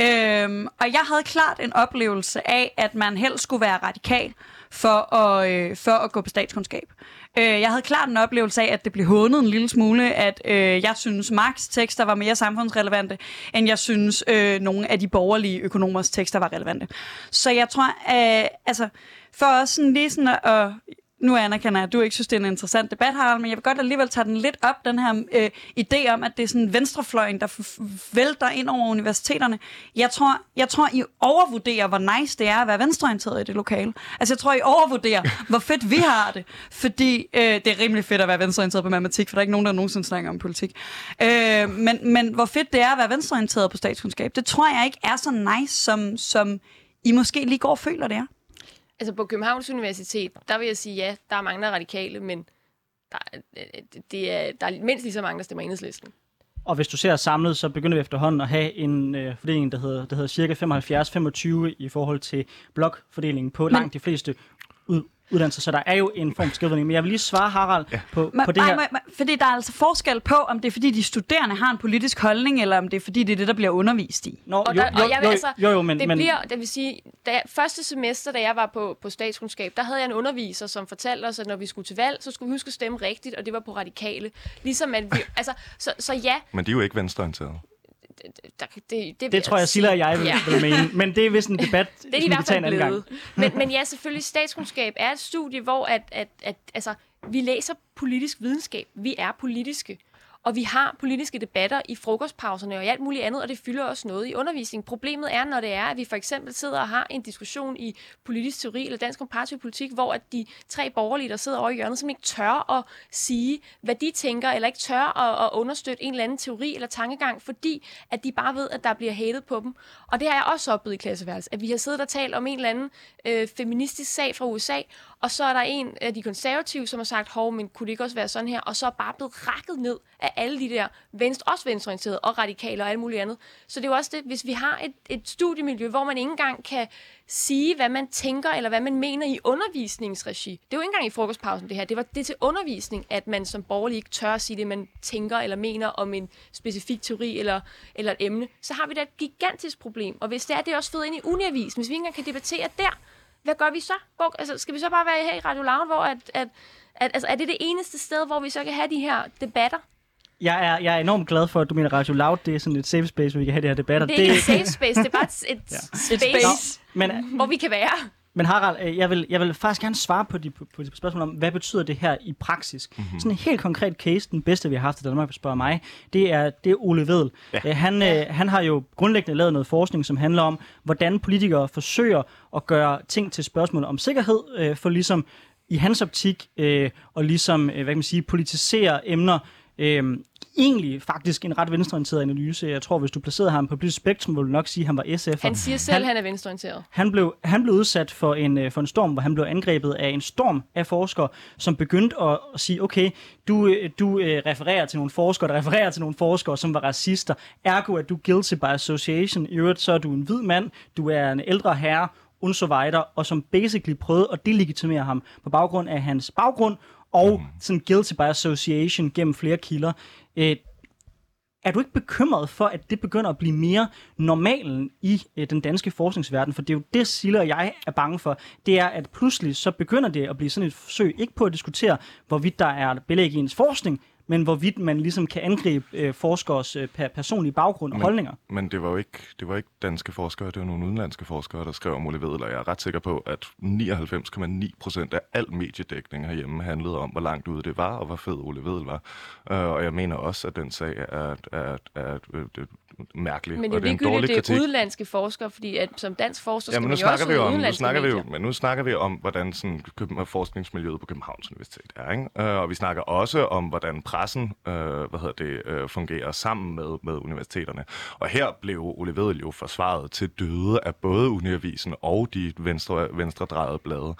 [0.00, 4.34] Øhm, og jeg havde klart en oplevelse af, at man helst skulle være radikal
[4.70, 6.92] for at, øh, for at gå på statskundskab.
[7.38, 10.42] Øh, jeg havde klart en oplevelse af, at det blev hånet en lille smule, at
[10.44, 13.18] øh, jeg synes, Marx tekster var mere samfundsrelevante,
[13.54, 16.88] end jeg synes, øh, nogle af de borgerlige økonomers tekster var relevante.
[17.30, 18.88] Så jeg tror, øh, altså,
[19.32, 20.72] for os sådan lige sådan at,
[21.24, 23.56] nu anerkender jeg, at du ikke synes, det er en interessant debat, Harald, men jeg
[23.56, 26.48] vil godt alligevel tage den lidt op, den her øh, idé om, at det er
[26.48, 27.78] sådan venstrefløjen, der
[28.12, 29.58] vælter ind over universiteterne.
[29.96, 33.54] Jeg tror, jeg tror, I overvurderer, hvor nice det er at være venstreorienteret i det
[33.54, 33.92] lokale.
[34.20, 36.44] Altså, jeg tror, I overvurderer, hvor fedt vi har det.
[36.70, 39.52] Fordi øh, det er rimelig fedt at være venstreorienteret på matematik, for der er ikke
[39.52, 40.72] nogen, der nogensinde snakker om politik.
[41.22, 44.82] Øh, men, men hvor fedt det er at være venstreorienteret på statskundskab, det tror jeg
[44.86, 46.60] ikke er så nice, som, som
[47.04, 48.26] I måske lige går og føler, det er.
[49.00, 52.20] Altså på Københavns Universitet, der vil jeg sige, ja, der er mange, der er radikale,
[52.20, 52.48] men
[53.12, 53.18] der,
[54.10, 56.12] det er, der er mindst lige så mange, der stemmer enhedslisten.
[56.64, 59.78] Og hvis du ser samlet, så begynder vi efterhånden at have en øh, fordeling, der
[59.78, 60.54] hedder, der hedder cirka
[61.70, 64.34] 75-25 i forhold til blokfordelingen på Men, langt de fleste
[64.86, 66.86] ud, uddannelser, så der er jo en form for skævvridning.
[66.86, 68.00] Men jeg vil lige svare Harald ja.
[68.12, 68.76] på, ma, på det her.
[68.76, 71.70] Ma, ma, fordi der er altså forskel på, om det er fordi de studerende har
[71.70, 74.40] en politisk holdning, eller om det er fordi det er det, der bliver undervist i.
[74.46, 76.58] Nå, og, der, jo, og jeg vil, altså, jo, jo, men, det men, bliver, det
[76.58, 80.06] vil sige, da jeg, første semester, da jeg var på, på statskundskab, der havde jeg
[80.06, 82.68] en underviser, som fortalte os, at når vi skulle til valg, så skulle vi huske
[82.68, 84.30] at stemme rigtigt, og det var på radikale.
[84.62, 86.34] Ligesom at vi, altså, så, så ja.
[86.52, 87.54] Men de er jo ikke venstreorienterede
[88.60, 90.38] der, det, det, det tror jeg, Silla og jeg vil, ja.
[90.48, 90.90] vil mene.
[90.92, 93.04] Men det er vist en debat, det er tage en anden gang.
[93.36, 96.94] Men, men ja, selvfølgelig, statskundskab er et studie, hvor at, at, at, altså,
[97.28, 98.86] vi læser politisk videnskab.
[98.94, 99.98] Vi er politiske.
[100.44, 103.84] Og vi har politiske debatter i frokostpauserne og i alt muligt andet, og det fylder
[103.84, 104.84] også noget i undervisning.
[104.84, 107.96] Problemet er, når det er, at vi for eksempel sidder og har en diskussion i
[108.24, 111.74] politisk teori eller dansk komparativ politik, hvor at de tre borgerlige, der sidder over i
[111.74, 116.04] hjørnet, som ikke tør at sige, hvad de tænker, eller ikke tør at, at understøtte
[116.04, 119.44] en eller anden teori eller tankegang, fordi at de bare ved, at der bliver hatet
[119.44, 119.74] på dem.
[120.12, 122.46] Og det har jeg også oplevet i klasseværelset, at vi har siddet og talt om
[122.46, 122.90] en eller anden
[123.26, 124.80] øh, feministisk sag fra USA,
[125.24, 127.90] og så er der en af de konservative, som har sagt, hov, men kunne det
[127.90, 128.60] ikke også være sådan her?
[128.60, 132.38] Og så er bare blevet rakket ned af alle de der, venstre, også venstreorienterede og
[132.38, 133.36] radikale og alt muligt andet.
[133.66, 136.30] Så det er jo også det, hvis vi har et, et studiemiljø, hvor man ikke
[136.30, 136.86] engang kan
[137.26, 140.50] sige, hvad man tænker, eller hvad man mener i undervisningsregi.
[140.50, 141.84] Det er jo ikke engang i frokostpausen, det her.
[141.84, 144.88] Det var det til undervisning, at man som borgerlig ikke tør at sige det, man
[145.02, 147.60] tænker eller mener om en specifik teori eller,
[147.94, 148.48] eller et emne.
[148.60, 150.18] Så har vi da et gigantisk problem.
[150.20, 151.80] Og hvis det er, det er også fedt ind i uniavisen.
[151.80, 152.98] Hvis vi ikke engang kan debattere der,
[153.44, 153.92] hvad gør vi så?
[154.16, 156.48] Hvor, altså, skal vi så bare være her i Radio Loud, hvor at, at,
[156.94, 159.78] at, altså, er det det eneste sted, hvor vi så kan have de her debatter?
[160.40, 162.78] Jeg er, jeg er enormt glad for, at du mener Radio Loud, det er sådan
[162.78, 164.06] et safe space, hvor vi kan have de her debatter.
[164.06, 166.16] Det er ikke et safe space, det er bare et, et Ja.
[166.16, 167.90] space, Men, hvor vi kan være.
[168.34, 170.96] Men Harald, øh, jeg vil, jeg vil faktisk gerne svare på de, på, på de
[170.96, 172.88] spørgsmål om, hvad betyder det her i praksis?
[172.96, 173.20] Mm-hmm.
[173.20, 175.80] Sådan en helt konkret case, den bedste vi har haft i Danmark, hvis spørger mig,
[176.12, 177.30] det er, det er Ole Vedel.
[177.64, 177.72] Ja.
[177.72, 182.22] Han, øh, han har jo grundlæggende lavet noget forskning, som handler om, hvordan politikere forsøger
[182.56, 185.26] at gøre ting til spørgsmål om sikkerhed, øh, for ligesom
[185.68, 189.38] i hans optik, øh, og ligesom, øh, hvad kan man sige, politisere emner,
[189.78, 190.18] øh,
[190.58, 192.66] egentlig faktisk en ret venstreorienteret analyse.
[192.66, 194.96] Jeg tror, hvis du placerede ham på politisk spektrum, ville du nok sige, at han
[194.96, 195.38] var SF'er.
[195.42, 196.84] Han siger selv, at han er venstreorienteret.
[196.90, 199.92] Han blev, han blev udsat for en, øh, for en storm, hvor han blev angrebet
[199.92, 203.10] af en storm af forskere, som begyndte at, at sige, okay,
[203.48, 206.80] du, øh, du øh, refererer til nogle forskere, der refererer til nogle forskere, som var
[206.80, 207.34] racister.
[207.64, 209.46] Ergo er du guilty by association.
[209.46, 212.08] I øvrigt så er du en hvid mand, du er en ældre herre,
[212.44, 216.76] und so weiter, og som basically prøvede at delegitimere ham på baggrund af hans baggrund,
[217.12, 219.92] og sådan guilty by association gennem flere kilder.
[220.36, 220.56] Øh,
[221.64, 225.60] er du ikke bekymret for, at det begynder at blive mere normalen i øh, den
[225.60, 226.54] danske forskningsverden?
[226.54, 228.38] For det er jo det, Sille og jeg er bange for.
[228.66, 231.52] Det er, at pludselig så begynder det at blive sådan et forsøg, ikke på at
[231.52, 231.96] diskutere,
[232.28, 236.76] hvorvidt der er belæg i ens forskning, men hvorvidt man ligesom kan angribe øh, forskers
[236.76, 238.32] øh, per- personlige baggrund og Men- holdninger.
[238.50, 241.64] Men det var jo ikke, det var ikke danske forskere, det var nogle udenlandske forskere,
[241.64, 245.20] der skrev om Ole Vedel, og jeg er ret sikker på, at 99,9 procent af
[245.32, 248.84] al mediedækning herhjemme handlede om, hvor langt ude det var, og hvor fed Ole Vedel
[248.84, 249.02] var.
[249.50, 252.66] Uh, og jeg mener også, at den sag er, er, er, er, er
[253.14, 254.60] mærkelig, Men det er og det er en dårlig det er kritik.
[254.60, 257.38] udenlandske forskere, fordi at som dansk forsker skal Jamen, nu man jo snakker vi ud
[257.38, 258.30] i om, nu snakker vi jo, medier.
[258.32, 259.84] men nu snakker vi om, hvordan sådan,
[260.24, 262.28] forskningsmiljøet på Københavns Universitet er, ikke?
[262.38, 266.74] Uh, og vi snakker også om, hvordan pressen uh, hvad hedder det, uh, fungerer sammen
[266.76, 267.84] med, med universiteterne.
[268.18, 273.08] Og her blev Ole Vedel jo forsvaret til døde af både Uniavisen og de venstre,
[273.12, 274.14] venstredrejede blade.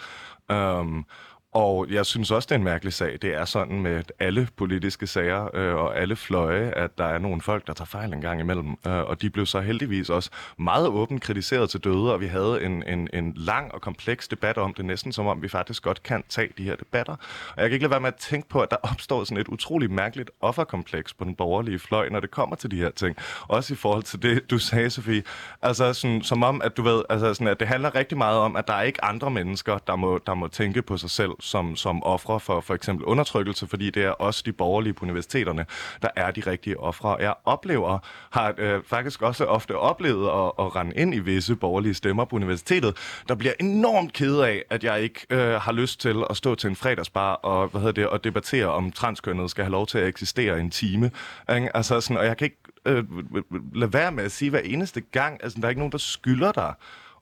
[0.53, 1.07] Um,
[1.55, 3.19] og jeg synes også, det er en mærkelig sag.
[3.23, 7.41] Det er sådan med alle politiske sager øh, og alle fløje, at der er nogle
[7.41, 8.71] folk, der tager fejl en gang imellem.
[8.87, 12.63] Øh, og de blev så heldigvis også meget åbent kritiseret til døde, og vi havde
[12.63, 16.03] en, en, en lang og kompleks debat om det, næsten som om vi faktisk godt
[16.03, 17.17] kan tage de her debatter.
[17.57, 19.49] Og jeg kan ikke lade være med at tænke på, at der opstår sådan et
[19.49, 23.17] utroligt mærkeligt offerkompleks på den borgerlige fløj, når det kommer til de her ting.
[23.49, 25.23] Også i forhold til det, du sagde, Sofie.
[25.63, 28.57] Altså sådan, som om, at du ved, altså sådan, at det handler rigtig meget om,
[28.57, 31.77] at der er ikke andre mennesker, der må, der må tænke på sig selv som,
[31.77, 35.67] som ofre for for eksempel undertrykkelse, fordi det er også de borgerlige på universiteterne,
[36.03, 37.17] der er de rigtige ofre.
[37.21, 37.99] Jeg oplever,
[38.31, 42.37] har øh, faktisk også ofte oplevet at, at rende ind i visse borgerlige stemmer på
[42.37, 42.97] universitetet,
[43.29, 46.71] der bliver enormt kede af, at jeg ikke øh, har lyst til at stå til
[46.71, 50.09] en fredagsbar og, hvad hedder det, og debattere om transkønnet skal have lov til at
[50.09, 51.11] eksistere en time.
[51.55, 51.77] Ikke?
[51.77, 53.05] Altså sådan, og jeg kan ikke øh,
[53.75, 56.53] lade være med at sige hver eneste gang, altså der er ikke nogen, der skylder
[56.53, 56.75] dig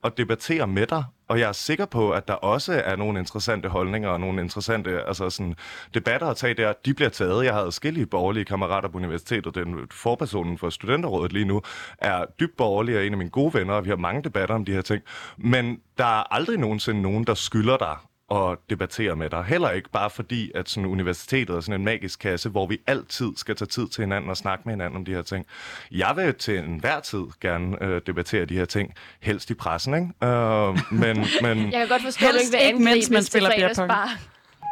[0.05, 3.69] at debattere med dig, og jeg er sikker på, at der også er nogle interessante
[3.69, 5.55] holdninger og nogle interessante altså sådan,
[5.95, 6.73] debatter at tage der.
[6.85, 7.45] De bliver taget.
[7.45, 9.55] Jeg har adskillige borgerlige kammerater på universitetet.
[9.55, 11.63] Den forpersonen for studenterrådet lige nu
[11.99, 14.65] er dybt borgerlig og en af mine gode venner, og vi har mange debatter om
[14.65, 15.03] de her ting.
[15.39, 17.97] Men der er aldrig nogensinde nogen, der skylder dig
[18.31, 19.45] at debattere med dig.
[19.45, 23.33] Heller ikke bare fordi, at sådan universitetet er sådan en magisk kasse, hvor vi altid
[23.37, 25.47] skal tage tid til hinanden og snakke med hinanden om de her ting.
[25.91, 30.07] Jeg vil til enhver tid gerne øh, debattere de her ting, helst i pressen, ikke?
[30.27, 33.51] Øh, men, men, Jeg kan godt forstå, at du ikke vil ikke, mens man spiller
[33.57, 33.93] beer pong.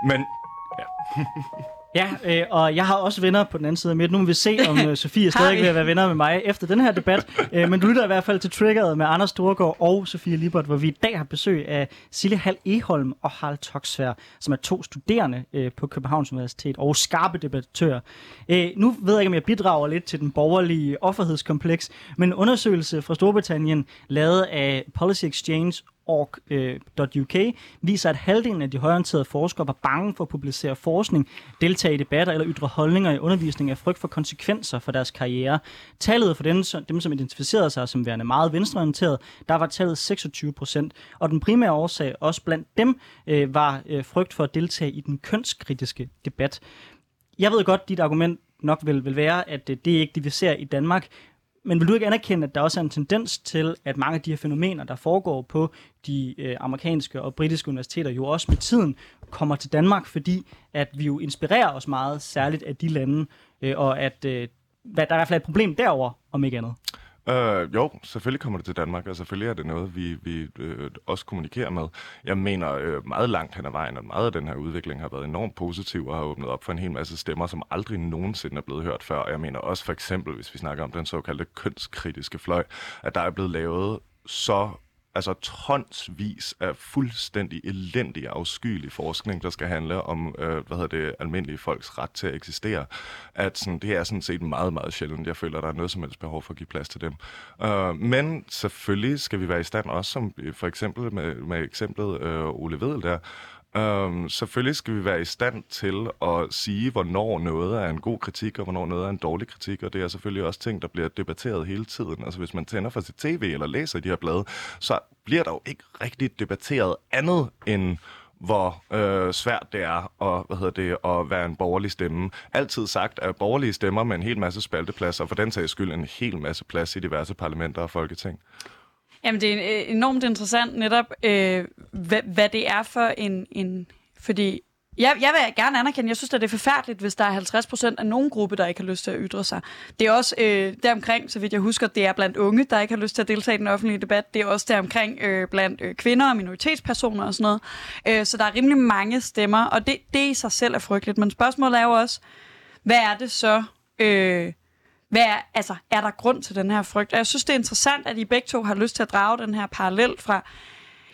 [0.07, 0.25] men
[0.79, 0.85] Ja,
[1.97, 4.13] øh, og jeg har også venner på den anden side af midt.
[4.13, 6.81] Nu må vi se, om øh, Sofie stadig vil være venner med mig efter den
[6.81, 7.27] her debat.
[7.53, 10.67] Øh, men du lytter i hvert fald til Triggeret med Anders Storgård og Sofie Libert,
[10.67, 14.57] hvor vi i dag har besøg af Sille Hal Eholm og Harald Toksvær, som er
[14.57, 18.01] to studerende øh, på Københavns Universitet og skarpe debattører.
[18.49, 22.35] Øh, nu ved jeg ikke, om jeg bidrager lidt til den borgerlige offerhedskompleks, men en
[22.35, 29.25] undersøgelse fra Storbritannien, lavet af Policy Exchange org.uk øh, viser, at halvdelen af de højorienterede
[29.25, 31.29] forskere var bange for at publicere forskning,
[31.61, 35.59] deltage i debatter eller ytre holdninger i undervisning af frygt for konsekvenser for deres karriere.
[35.99, 39.99] Tallet for dem, som- dem som identificerede sig som værende meget venstreorienteret, der var tallet
[39.99, 40.93] 26 procent.
[41.19, 45.01] Og den primære årsag, også blandt dem, øh, var øh, frygt for at deltage i
[45.01, 46.61] den kønskritiske debat.
[47.39, 50.31] Jeg ved godt, dit argument nok vil, vil være, at det er ikke det, vi
[50.31, 51.07] ser i Danmark
[51.65, 54.21] men vil du ikke anerkende, at der også er en tendens til, at mange af
[54.21, 55.73] de her fænomener, der foregår på
[56.07, 58.97] de øh, amerikanske og britiske universiteter, jo også med tiden
[59.31, 63.27] kommer til Danmark, fordi at vi jo inspirerer os meget, særligt af de lande,
[63.63, 64.49] øh, og at øh,
[64.85, 66.75] hvad, der er i hvert fald et problem derover om ikke andet.
[67.29, 70.91] Øh, jo, selvfølgelig kommer det til Danmark, og selvfølgelig er det noget, vi, vi øh,
[71.07, 71.89] også kommunikerer med.
[72.25, 75.09] Jeg mener øh, meget langt hen ad vejen, at meget af den her udvikling har
[75.09, 78.57] været enormt positiv og har åbnet op for en hel masse stemmer, som aldrig nogensinde
[78.57, 79.17] er blevet hørt før.
[79.17, 82.65] Og jeg mener også for eksempel, hvis vi snakker om den såkaldte kønskritiske fløj,
[83.03, 84.71] at der er blevet lavet så
[85.15, 91.15] altså tonsvis af fuldstændig elendig, afskyelig forskning, der skal handle om, øh, hvad hedder det,
[91.19, 92.87] almindelige folks ret til at eksistere.
[93.35, 95.27] At sådan, det er sådan set meget, meget sjældent.
[95.27, 97.13] Jeg føler, der er noget som helst behov for at give plads til dem.
[97.63, 101.65] Øh, men selvfølgelig skal vi være i stand også, som øh, for eksempel med, med
[101.65, 103.19] eksemplet øh, Ole Vedel der,
[103.77, 108.19] Øhm, selvfølgelig skal vi være i stand til at sige, hvornår noget er en god
[108.19, 110.89] kritik, og hvornår noget er en dårlig kritik, og det er selvfølgelig også ting, der
[110.89, 112.25] bliver debatteret hele tiden.
[112.25, 114.45] Altså hvis man tænder for sit tv eller læser de her blade,
[114.79, 117.97] så bliver der jo ikke rigtig debatteret andet end
[118.39, 122.31] hvor øh, svært det er at, hvad hedder det, at være en borgerlig stemme.
[122.53, 125.93] Altid sagt at borgerlige stemmer med en hel masse spaltepladser, og for den sags skyld
[125.93, 128.41] en hel masse plads i diverse parlamenter og folketing.
[129.25, 133.47] Jamen, det er øh, enormt interessant netop, øh, hvad, hvad det er for en...
[133.51, 133.87] en
[134.21, 134.61] fordi
[134.99, 137.67] jeg, jeg vil gerne anerkende, jeg synes, at det er forfærdeligt, hvis der er 50
[137.67, 139.61] procent af nogen gruppe, der ikke har lyst til at ytre sig.
[140.01, 142.95] Det er også øh, deromkring, så vidt jeg husker, det er blandt unge, der ikke
[142.95, 144.35] har lyst til at deltage i den offentlige debat.
[144.35, 147.61] Det er også deromkring øh, blandt øh, kvinder og minoritetspersoner og sådan noget.
[148.09, 151.19] Øh, så der er rimelig mange stemmer, og det, det i sig selv er frygteligt.
[151.19, 152.21] Men spørgsmålet er jo også,
[152.83, 153.63] hvad er det så...
[153.99, 154.53] Øh,
[155.11, 157.13] hvad er, altså, er der grund til den her frygt?
[157.13, 159.39] Og jeg synes, det er interessant, at I begge to har lyst til at drage
[159.39, 160.45] den her parallel fra...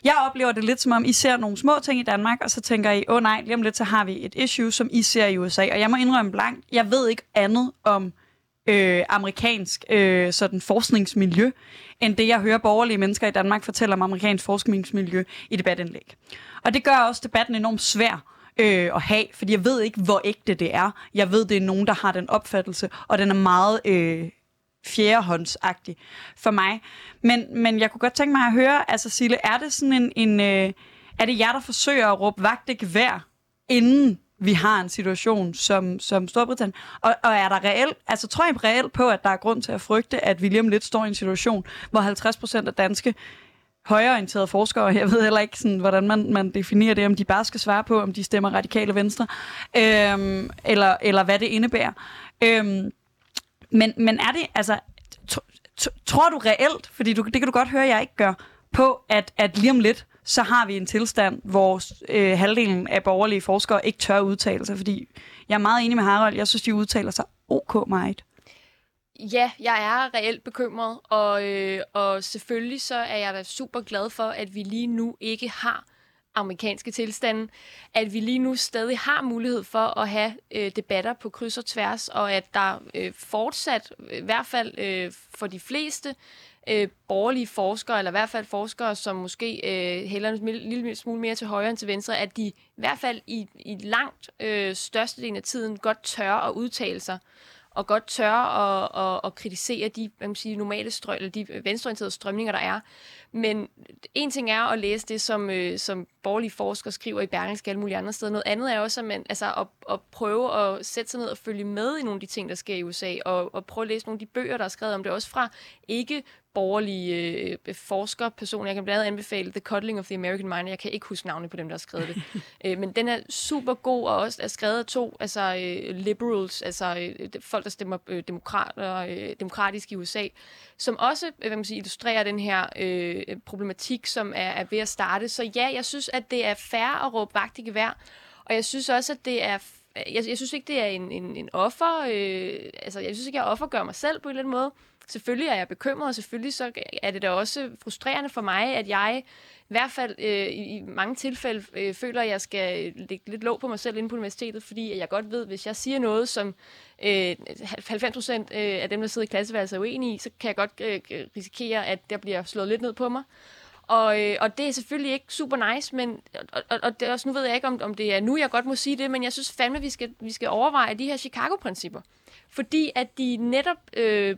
[0.04, 2.60] Jeg oplever det lidt som om, I ser nogle små ting i Danmark, og så
[2.60, 5.02] tænker I, åh oh, nej, lige om lidt, så har vi et issue, som I
[5.02, 5.62] ser i USA.
[5.72, 8.12] Og jeg må indrømme blankt, jeg ved ikke andet om
[8.66, 11.50] øh, amerikansk øh, sådan forskningsmiljø,
[12.00, 16.14] end det, jeg hører borgerlige mennesker i Danmark fortælle om amerikansk forskningsmiljø i debatindlæg.
[16.64, 20.20] Og det gør også debatten enormt svær øh, at have, fordi jeg ved ikke, hvor
[20.24, 20.90] ægte det er.
[21.14, 24.28] Jeg ved, det er nogen, der har den opfattelse, og den er meget øh,
[24.86, 25.96] fjerdehåndsagtig
[26.36, 26.80] for mig.
[27.22, 30.12] Men, men jeg kunne godt tænke mig at høre, altså Sille, er det sådan en,
[30.16, 30.72] en øh,
[31.18, 33.28] er det jer, der forsøger at råbe vagt ikke vær,
[33.68, 36.74] inden vi har en situation som, som Storbritannien?
[37.00, 39.72] Og, og er der reelt, altså tror I reelt på, at der er grund til
[39.72, 43.14] at frygte, at William lidt står i en situation, hvor 50 procent af danske
[43.86, 47.44] højreorienterede forskere, jeg ved heller ikke, sådan, hvordan man, man definerer det, om de bare
[47.44, 49.26] skal svare på, om de stemmer radikale venstre,
[49.76, 51.92] øhm, eller, eller hvad det indebærer.
[52.44, 52.90] Øhm,
[53.70, 54.78] men, men er det, altså,
[56.06, 58.34] tror du reelt, fordi du, det kan du godt høre, jeg ikke gør,
[58.72, 63.02] på, at, at lige om lidt, så har vi en tilstand, hvor øh, halvdelen af
[63.02, 65.08] borgerlige forskere ikke tør udtale sig, fordi
[65.48, 68.24] jeg er meget enig med Harald, jeg synes, de udtaler sig ok meget.
[69.20, 74.10] Ja, jeg er reelt bekymret, og, øh, og selvfølgelig så er jeg da super glad
[74.10, 75.84] for, at vi lige nu ikke har
[76.34, 77.48] amerikanske tilstande,
[77.94, 81.66] at vi lige nu stadig har mulighed for at have øh, debatter på kryds og
[81.66, 86.14] tværs, og at der øh, fortsat, i hvert fald øh, for de fleste,
[86.68, 91.20] øh, borgerlige forskere, eller i hvert fald forskere, som måske øh, hælder en lille smule
[91.20, 94.74] mere til højre end til venstre, at de i hvert fald i, i langt øh,
[94.74, 97.18] størstedelen af tiden godt tør at udtale sig
[97.76, 102.10] og godt tør at, at, at kritisere de man sige, normale strøm, eller de venstreorienterede
[102.10, 102.80] strømninger, der er.
[103.32, 103.68] Men
[104.14, 107.80] en ting er at læse det, som, øh, som borgerlige forskere skriver i Berlingske alle
[107.80, 108.32] mulige andre steder.
[108.32, 111.38] Noget andet er også at, man, altså, at, at prøve at sætte sig ned og
[111.38, 113.88] følge med i nogle af de ting, der sker i USA, og, og prøve at
[113.88, 115.48] læse nogle af de bøger, der er skrevet om det, også fra
[115.88, 116.22] ikke
[116.56, 117.16] borgerlige
[117.66, 118.66] øh, forskerpersoner.
[118.66, 120.68] Jeg kan blandt andet anbefale The Cuddling of the American Mind.
[120.68, 122.22] Jeg kan ikke huske navnet på dem, der har skrevet det.
[122.64, 126.62] øh, men den er super god, og også er skrevet af to altså, øh, liberals,
[126.62, 130.28] altså øh, folk, der stemmer øh, demokrater, øh, demokratisk i USA,
[130.78, 134.64] som også øh, hvad man siger, illustrerer den her øh, Øh, problematik, som er, er
[134.70, 135.28] ved at starte.
[135.28, 137.98] Så ja, jeg synes, at det er fair at råbe vagt i gevær,
[138.44, 139.58] og jeg synes også, at det er
[139.96, 142.00] jeg, jeg synes ikke, det er en, en, en offer.
[142.00, 144.72] Øh, altså, jeg synes ikke, jeg offergør mig selv på en eller anden måde
[145.08, 148.88] selvfølgelig er jeg bekymret, og selvfølgelig så er det da også frustrerende for mig, at
[148.88, 149.22] jeg
[149.58, 153.44] i hvert fald øh, i mange tilfælde øh, føler, at jeg skal øh, lægge lidt
[153.44, 156.28] låg på mig selv inde på universitetet, fordi jeg godt ved, hvis jeg siger noget,
[156.28, 156.54] som
[157.02, 157.36] øh,
[157.86, 160.56] 90 procent øh, af dem, der sidder i klasseværelset er uenige i, så kan jeg
[160.56, 161.00] godt øh,
[161.36, 163.22] risikere, at der bliver slået lidt ned på mig.
[163.82, 166.20] Og, øh, og det er selvfølgelig ikke super nice, men,
[166.52, 168.36] og, og, og det er også, nu ved jeg ikke, om, om det er nu,
[168.36, 171.04] jeg godt må sige det, men jeg synes fandme, vi skal, vi skal overveje de
[171.04, 172.00] her Chicago-principper
[172.50, 174.36] fordi at de netop, øh,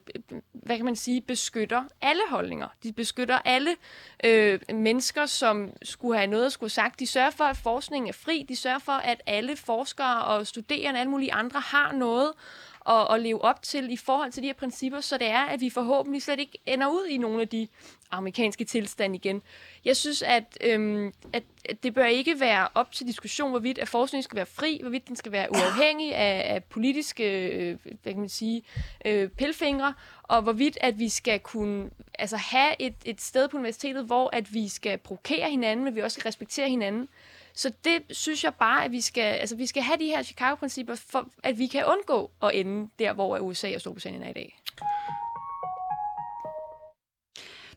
[0.53, 2.69] hvad kan man sige, beskytter alle holdninger.
[2.83, 3.77] De beskytter alle
[4.25, 7.01] øh, mennesker, som skulle have noget at skulle sagt.
[7.01, 8.47] De sørger for, at forskningen er fri.
[8.49, 12.33] De sørger for, at alle forskere og studerende og alle mulige andre har noget
[12.89, 15.61] at, at leve op til i forhold til de her principper, så det er, at
[15.61, 17.69] vi forhåbentlig slet ikke ender ud i nogle af de
[18.11, 19.43] amerikanske tilstande igen.
[19.85, 23.89] Jeg synes, at, øhm, at, at det bør ikke være op til diskussion, hvorvidt at
[23.89, 28.21] forskningen skal være fri, hvorvidt den skal være uafhængig af, af politiske øh, hvad kan
[28.21, 28.63] man sige,
[29.05, 34.05] øh, pilfingre, og hvorvidt at vi skal kunne altså, have et, et sted på universitetet,
[34.05, 37.09] hvor at vi skal provokere hinanden, men vi også skal respektere hinanden.
[37.59, 40.95] Så det synes jeg bare, at vi skal, altså, vi skal have de her Chicago-principper,
[41.11, 44.59] for at vi kan undgå at ende der, hvor USA og Storbritannien er i dag.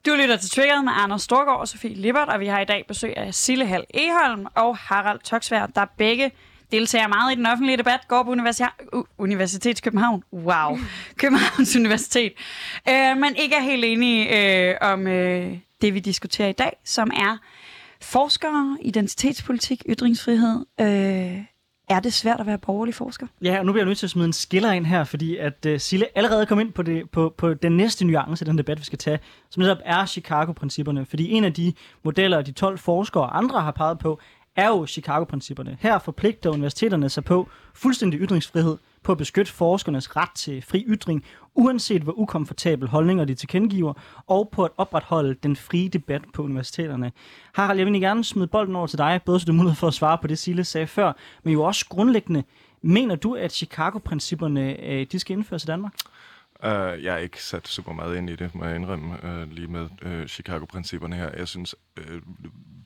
[0.05, 2.85] Du lytter til Triggeret med Anders Storgård og Sofie Lippert, og vi har i dag
[2.87, 6.31] besøg af Sille Hall Eholm og Harald Toksvær, der begge
[6.71, 10.23] deltager meget i den offentlige debat, går på Universi- uh, Universitet København.
[10.33, 10.77] Wow.
[11.21, 12.33] Københavns Universitet.
[12.89, 17.11] Øh, men ikke er helt enige øh, om øh, det, vi diskuterer i dag, som
[17.13, 17.37] er
[18.01, 20.65] forskere, identitetspolitik, ytringsfrihed.
[20.81, 21.43] Øh,
[21.89, 23.27] er det svært at være borgerlig forsker?
[23.43, 25.65] Ja, og nu bliver jeg nødt til at smide en skiller ind her, fordi at
[25.69, 28.79] uh, Sille allerede kom ind på, det, på, på den næste nuance af den debat,
[28.79, 31.05] vi skal tage, som netop er Chicago-principperne.
[31.05, 31.73] Fordi en af de
[32.03, 34.19] modeller, de 12 forskere og andre har peget på,
[34.55, 35.77] er jo Chicago-principperne.
[35.79, 41.25] Her forpligter universiteterne sig på fuldstændig ytringsfrihed, på at beskytte forskernes ret til fri ytring,
[41.55, 43.93] uanset hvor ukomfortabel holdninger de tilkendegiver,
[44.27, 47.11] og på at opretholde den frie debat på universiteterne.
[47.53, 49.87] Harald, jeg vil gerne smide bolden over til dig, både så du har mulighed for
[49.87, 52.43] at svare på det, Sille sagde før, men jo også grundlæggende,
[52.81, 55.93] mener du, at Chicago-principperne øh, de skal indføres i Danmark?
[56.63, 59.67] Uh, jeg har ikke sat super meget ind i det, må jeg indrømme, uh, lige
[59.67, 61.31] med uh, Chicago-principperne her.
[61.37, 62.21] Jeg synes, uh,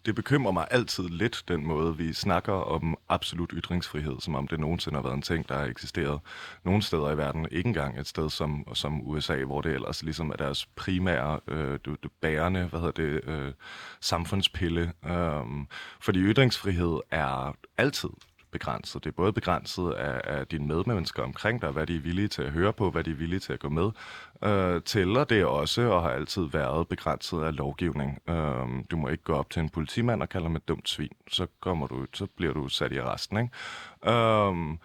[0.06, 4.60] det bekymrer mig altid lidt, den måde, vi snakker om absolut ytringsfrihed, som om det
[4.60, 6.20] nogensinde har været en ting, der har eksisteret
[6.64, 7.48] nogle steder i verden.
[7.52, 11.58] Ikke engang et sted som, som USA, hvor det ellers ligesom er deres primære, uh,
[11.58, 13.54] det, det bærende, hvad hedder det, uh,
[14.02, 14.94] samfundspille.
[15.10, 15.68] Um,
[16.00, 18.10] fordi ytringsfrihed er altid
[18.58, 19.04] begrænset.
[19.04, 22.42] Det er både begrænset af, af dine medmennesker omkring dig, hvad de er villige til
[22.42, 23.90] at høre på, hvad de er villige til at gå med,
[24.44, 28.20] øh, til, og det er også og har altid været begrænset af lovgivning.
[28.30, 31.16] Øh, du må ikke gå op til en politimand og kalde ham et dumt svin.
[31.28, 33.38] Så, kommer du, så bliver du sat i arresten.
[33.38, 33.52] Ikke?
[34.12, 34.78] Øh,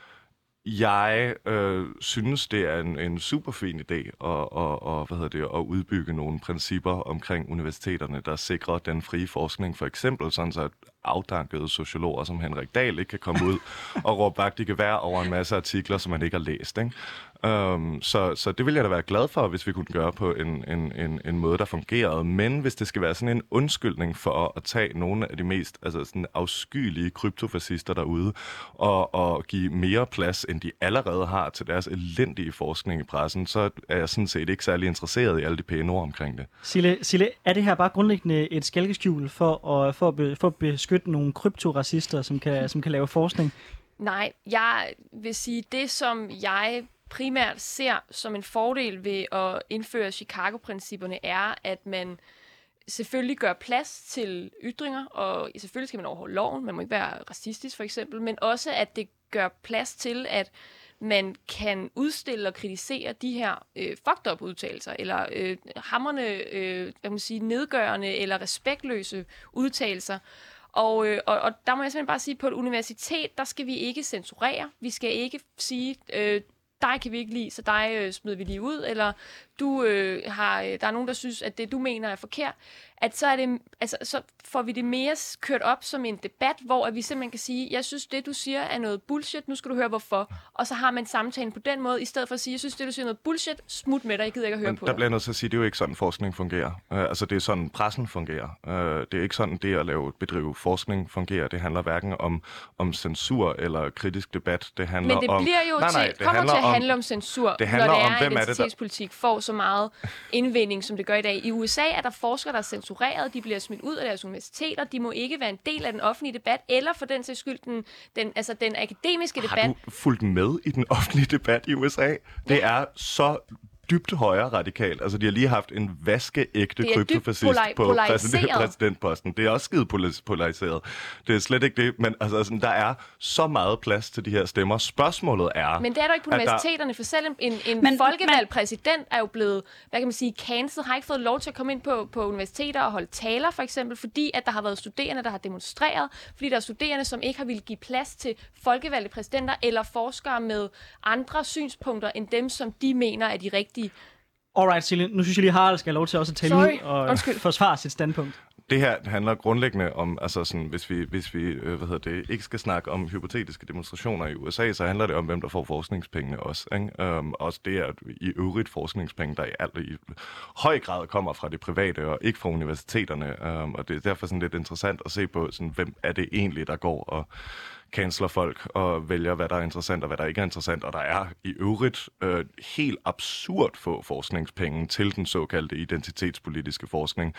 [0.64, 5.38] jeg øh, synes, det er en, en super fin idé at, og, og, hvad hedder
[5.38, 9.76] det, at udbygge nogle principper omkring universiteterne, der sikrer den frie forskning.
[9.76, 10.70] For eksempel sådan, så at
[11.04, 13.58] afdankede sociologer som Henrik Dahl ikke kan komme ud
[14.08, 16.78] og råbe vagt i gevær over en masse artikler, som man ikke har læst.
[16.78, 16.92] Ikke?
[17.46, 20.32] Um, så, så det vil jeg da være glad for, hvis vi kunne gøre på
[20.32, 22.24] en, en, en, en måde, der fungerede.
[22.24, 25.78] Men hvis det skal være sådan en undskyldning for at tage nogle af de mest
[25.82, 28.32] altså sådan afskyelige kryptofascister derude
[28.74, 33.46] og, og give mere plads, end de allerede har til deres elendige forskning i pressen,
[33.46, 36.46] så er jeg sådan set ikke særlig interesseret i alle de pæne ord omkring det.
[36.62, 40.46] Sille, Sille er det her bare grundlæggende et skælkeskjul for at, for at, be, for
[40.48, 40.54] at
[40.90, 43.52] beskytte nogle kryptoracister, som kan, som kan lave forskning?
[43.98, 50.12] Nej, jeg vil sige, det som jeg primært ser som en fordel ved at indføre
[50.12, 52.20] Chicago-principperne, er, at man
[52.88, 57.22] selvfølgelig gør plads til ytringer, og selvfølgelig skal man overholde loven, man må ikke være
[57.30, 60.50] racistisk for eksempel, men også at det gør plads til, at
[61.00, 66.92] man kan udstille og kritisere de her øh, fucked up udtalelser, eller øh, hammerne, øh,
[67.00, 70.18] hvad man sige, nedgørende eller respektløse udtalelser.
[70.72, 73.44] Og, øh, og, og der må jeg simpelthen bare sige, at på et universitet, der
[73.44, 74.70] skal vi ikke censurere.
[74.80, 76.40] Vi skal ikke sige, øh,
[76.82, 79.12] dig kan vi ikke lide, så dig øh, smider vi lige ud, eller
[79.60, 82.54] du øh, har, øh, der er nogen, der synes, at det, du mener, er forkert
[83.02, 86.56] at så, er det, altså, så får vi det mere kørt op som en debat,
[86.64, 89.54] hvor at vi simpelthen kan sige, jeg synes, det du siger er noget bullshit, nu
[89.54, 90.32] skal du høre hvorfor.
[90.54, 92.74] Og så har man samtalen på den måde, i stedet for at sige, jeg synes,
[92.76, 94.76] det du siger er noget bullshit, smut med dig, jeg gider ikke at høre Men
[94.76, 94.96] på der dig.
[94.96, 96.70] bliver jeg nødt til at sige, det er jo ikke sådan, forskning fungerer.
[96.90, 98.48] Uh, altså, det er sådan, pressen fungerer.
[98.66, 98.72] Uh,
[99.12, 101.48] det er ikke sådan, det at lave, bedrive forskning fungerer.
[101.48, 102.42] Det handler hverken om,
[102.78, 104.70] om censur eller kritisk debat.
[104.76, 105.42] Det handler Men det om...
[105.44, 107.86] bliver jo nej, nej, til, det kommer til at om- handle om censur, det handler
[107.86, 109.90] når det om, er, hvem er det, der- får så meget
[110.32, 111.44] indvinding, som det gør i dag.
[111.44, 114.84] I USA er der forskere, der er censureret, de bliver smidt ud af deres universiteter,
[114.84, 117.58] de må ikke være en del af den offentlige debat, eller for den sags skyld
[117.64, 117.84] den,
[118.16, 119.58] den, altså den akademiske debat.
[119.58, 122.16] Har du fulgt med i den offentlige debat i USA?
[122.48, 123.38] Det er så
[123.90, 125.02] dybt højre radikalt.
[125.02, 129.32] Altså, de har lige haft en vaskeægte kryptofascist på præsident, præsidentposten.
[129.32, 129.86] Det er også skide
[130.26, 130.80] polariseret.
[131.26, 134.30] Det er slet ikke det, men altså, sådan, der er så meget plads til de
[134.30, 134.78] her stemmer.
[134.78, 135.78] Spørgsmålet er...
[135.80, 137.98] Men det er der ikke på at der- universiteterne, for selv en, en, en Men-
[137.98, 141.40] folkevalgt men- præsident er jo blevet, hvad kan man sige, cancelled, har ikke fået lov
[141.40, 144.52] til at komme ind på, på universiteter og holde taler, for eksempel, fordi at der
[144.52, 147.76] har været studerende, der har demonstreret, fordi der er studerende, som ikke har ville give
[147.76, 148.34] plads til
[148.64, 150.68] folkevalgte præsidenter eller forskere med
[151.04, 153.79] andre synspunkter end dem, som de mener er de rigtige.
[154.56, 156.72] Alright, Sille, nu synes jeg lige, Harald skal have lov til også at tale Sorry.
[156.72, 157.38] ud og Undskyld.
[157.38, 158.40] forsvare sit standpunkt.
[158.70, 162.30] det her handler grundlæggende om, altså sådan, hvis vi, hvis vi øh, hvad hedder det,
[162.30, 165.64] ikke skal snakke om hypotetiske demonstrationer i USA, så handler det om, hvem der får
[165.64, 166.66] forskningspengene også.
[166.74, 167.18] Ikke?
[167.18, 169.96] Um, også det er i øvrigt forskningspenge, der i, alt, i
[170.56, 173.36] høj grad kommer fra det private og ikke fra universiteterne.
[173.62, 176.28] Um, og det er derfor sådan lidt interessant at se på, sådan, hvem er det
[176.32, 177.28] egentlig, der går og
[177.92, 180.84] canceler folk og vælger, hvad der er interessant og hvad der ikke er interessant.
[180.84, 182.44] Og der er i øvrigt øh,
[182.76, 187.34] helt absurd få forskningspenge til den såkaldte identitetspolitiske forskning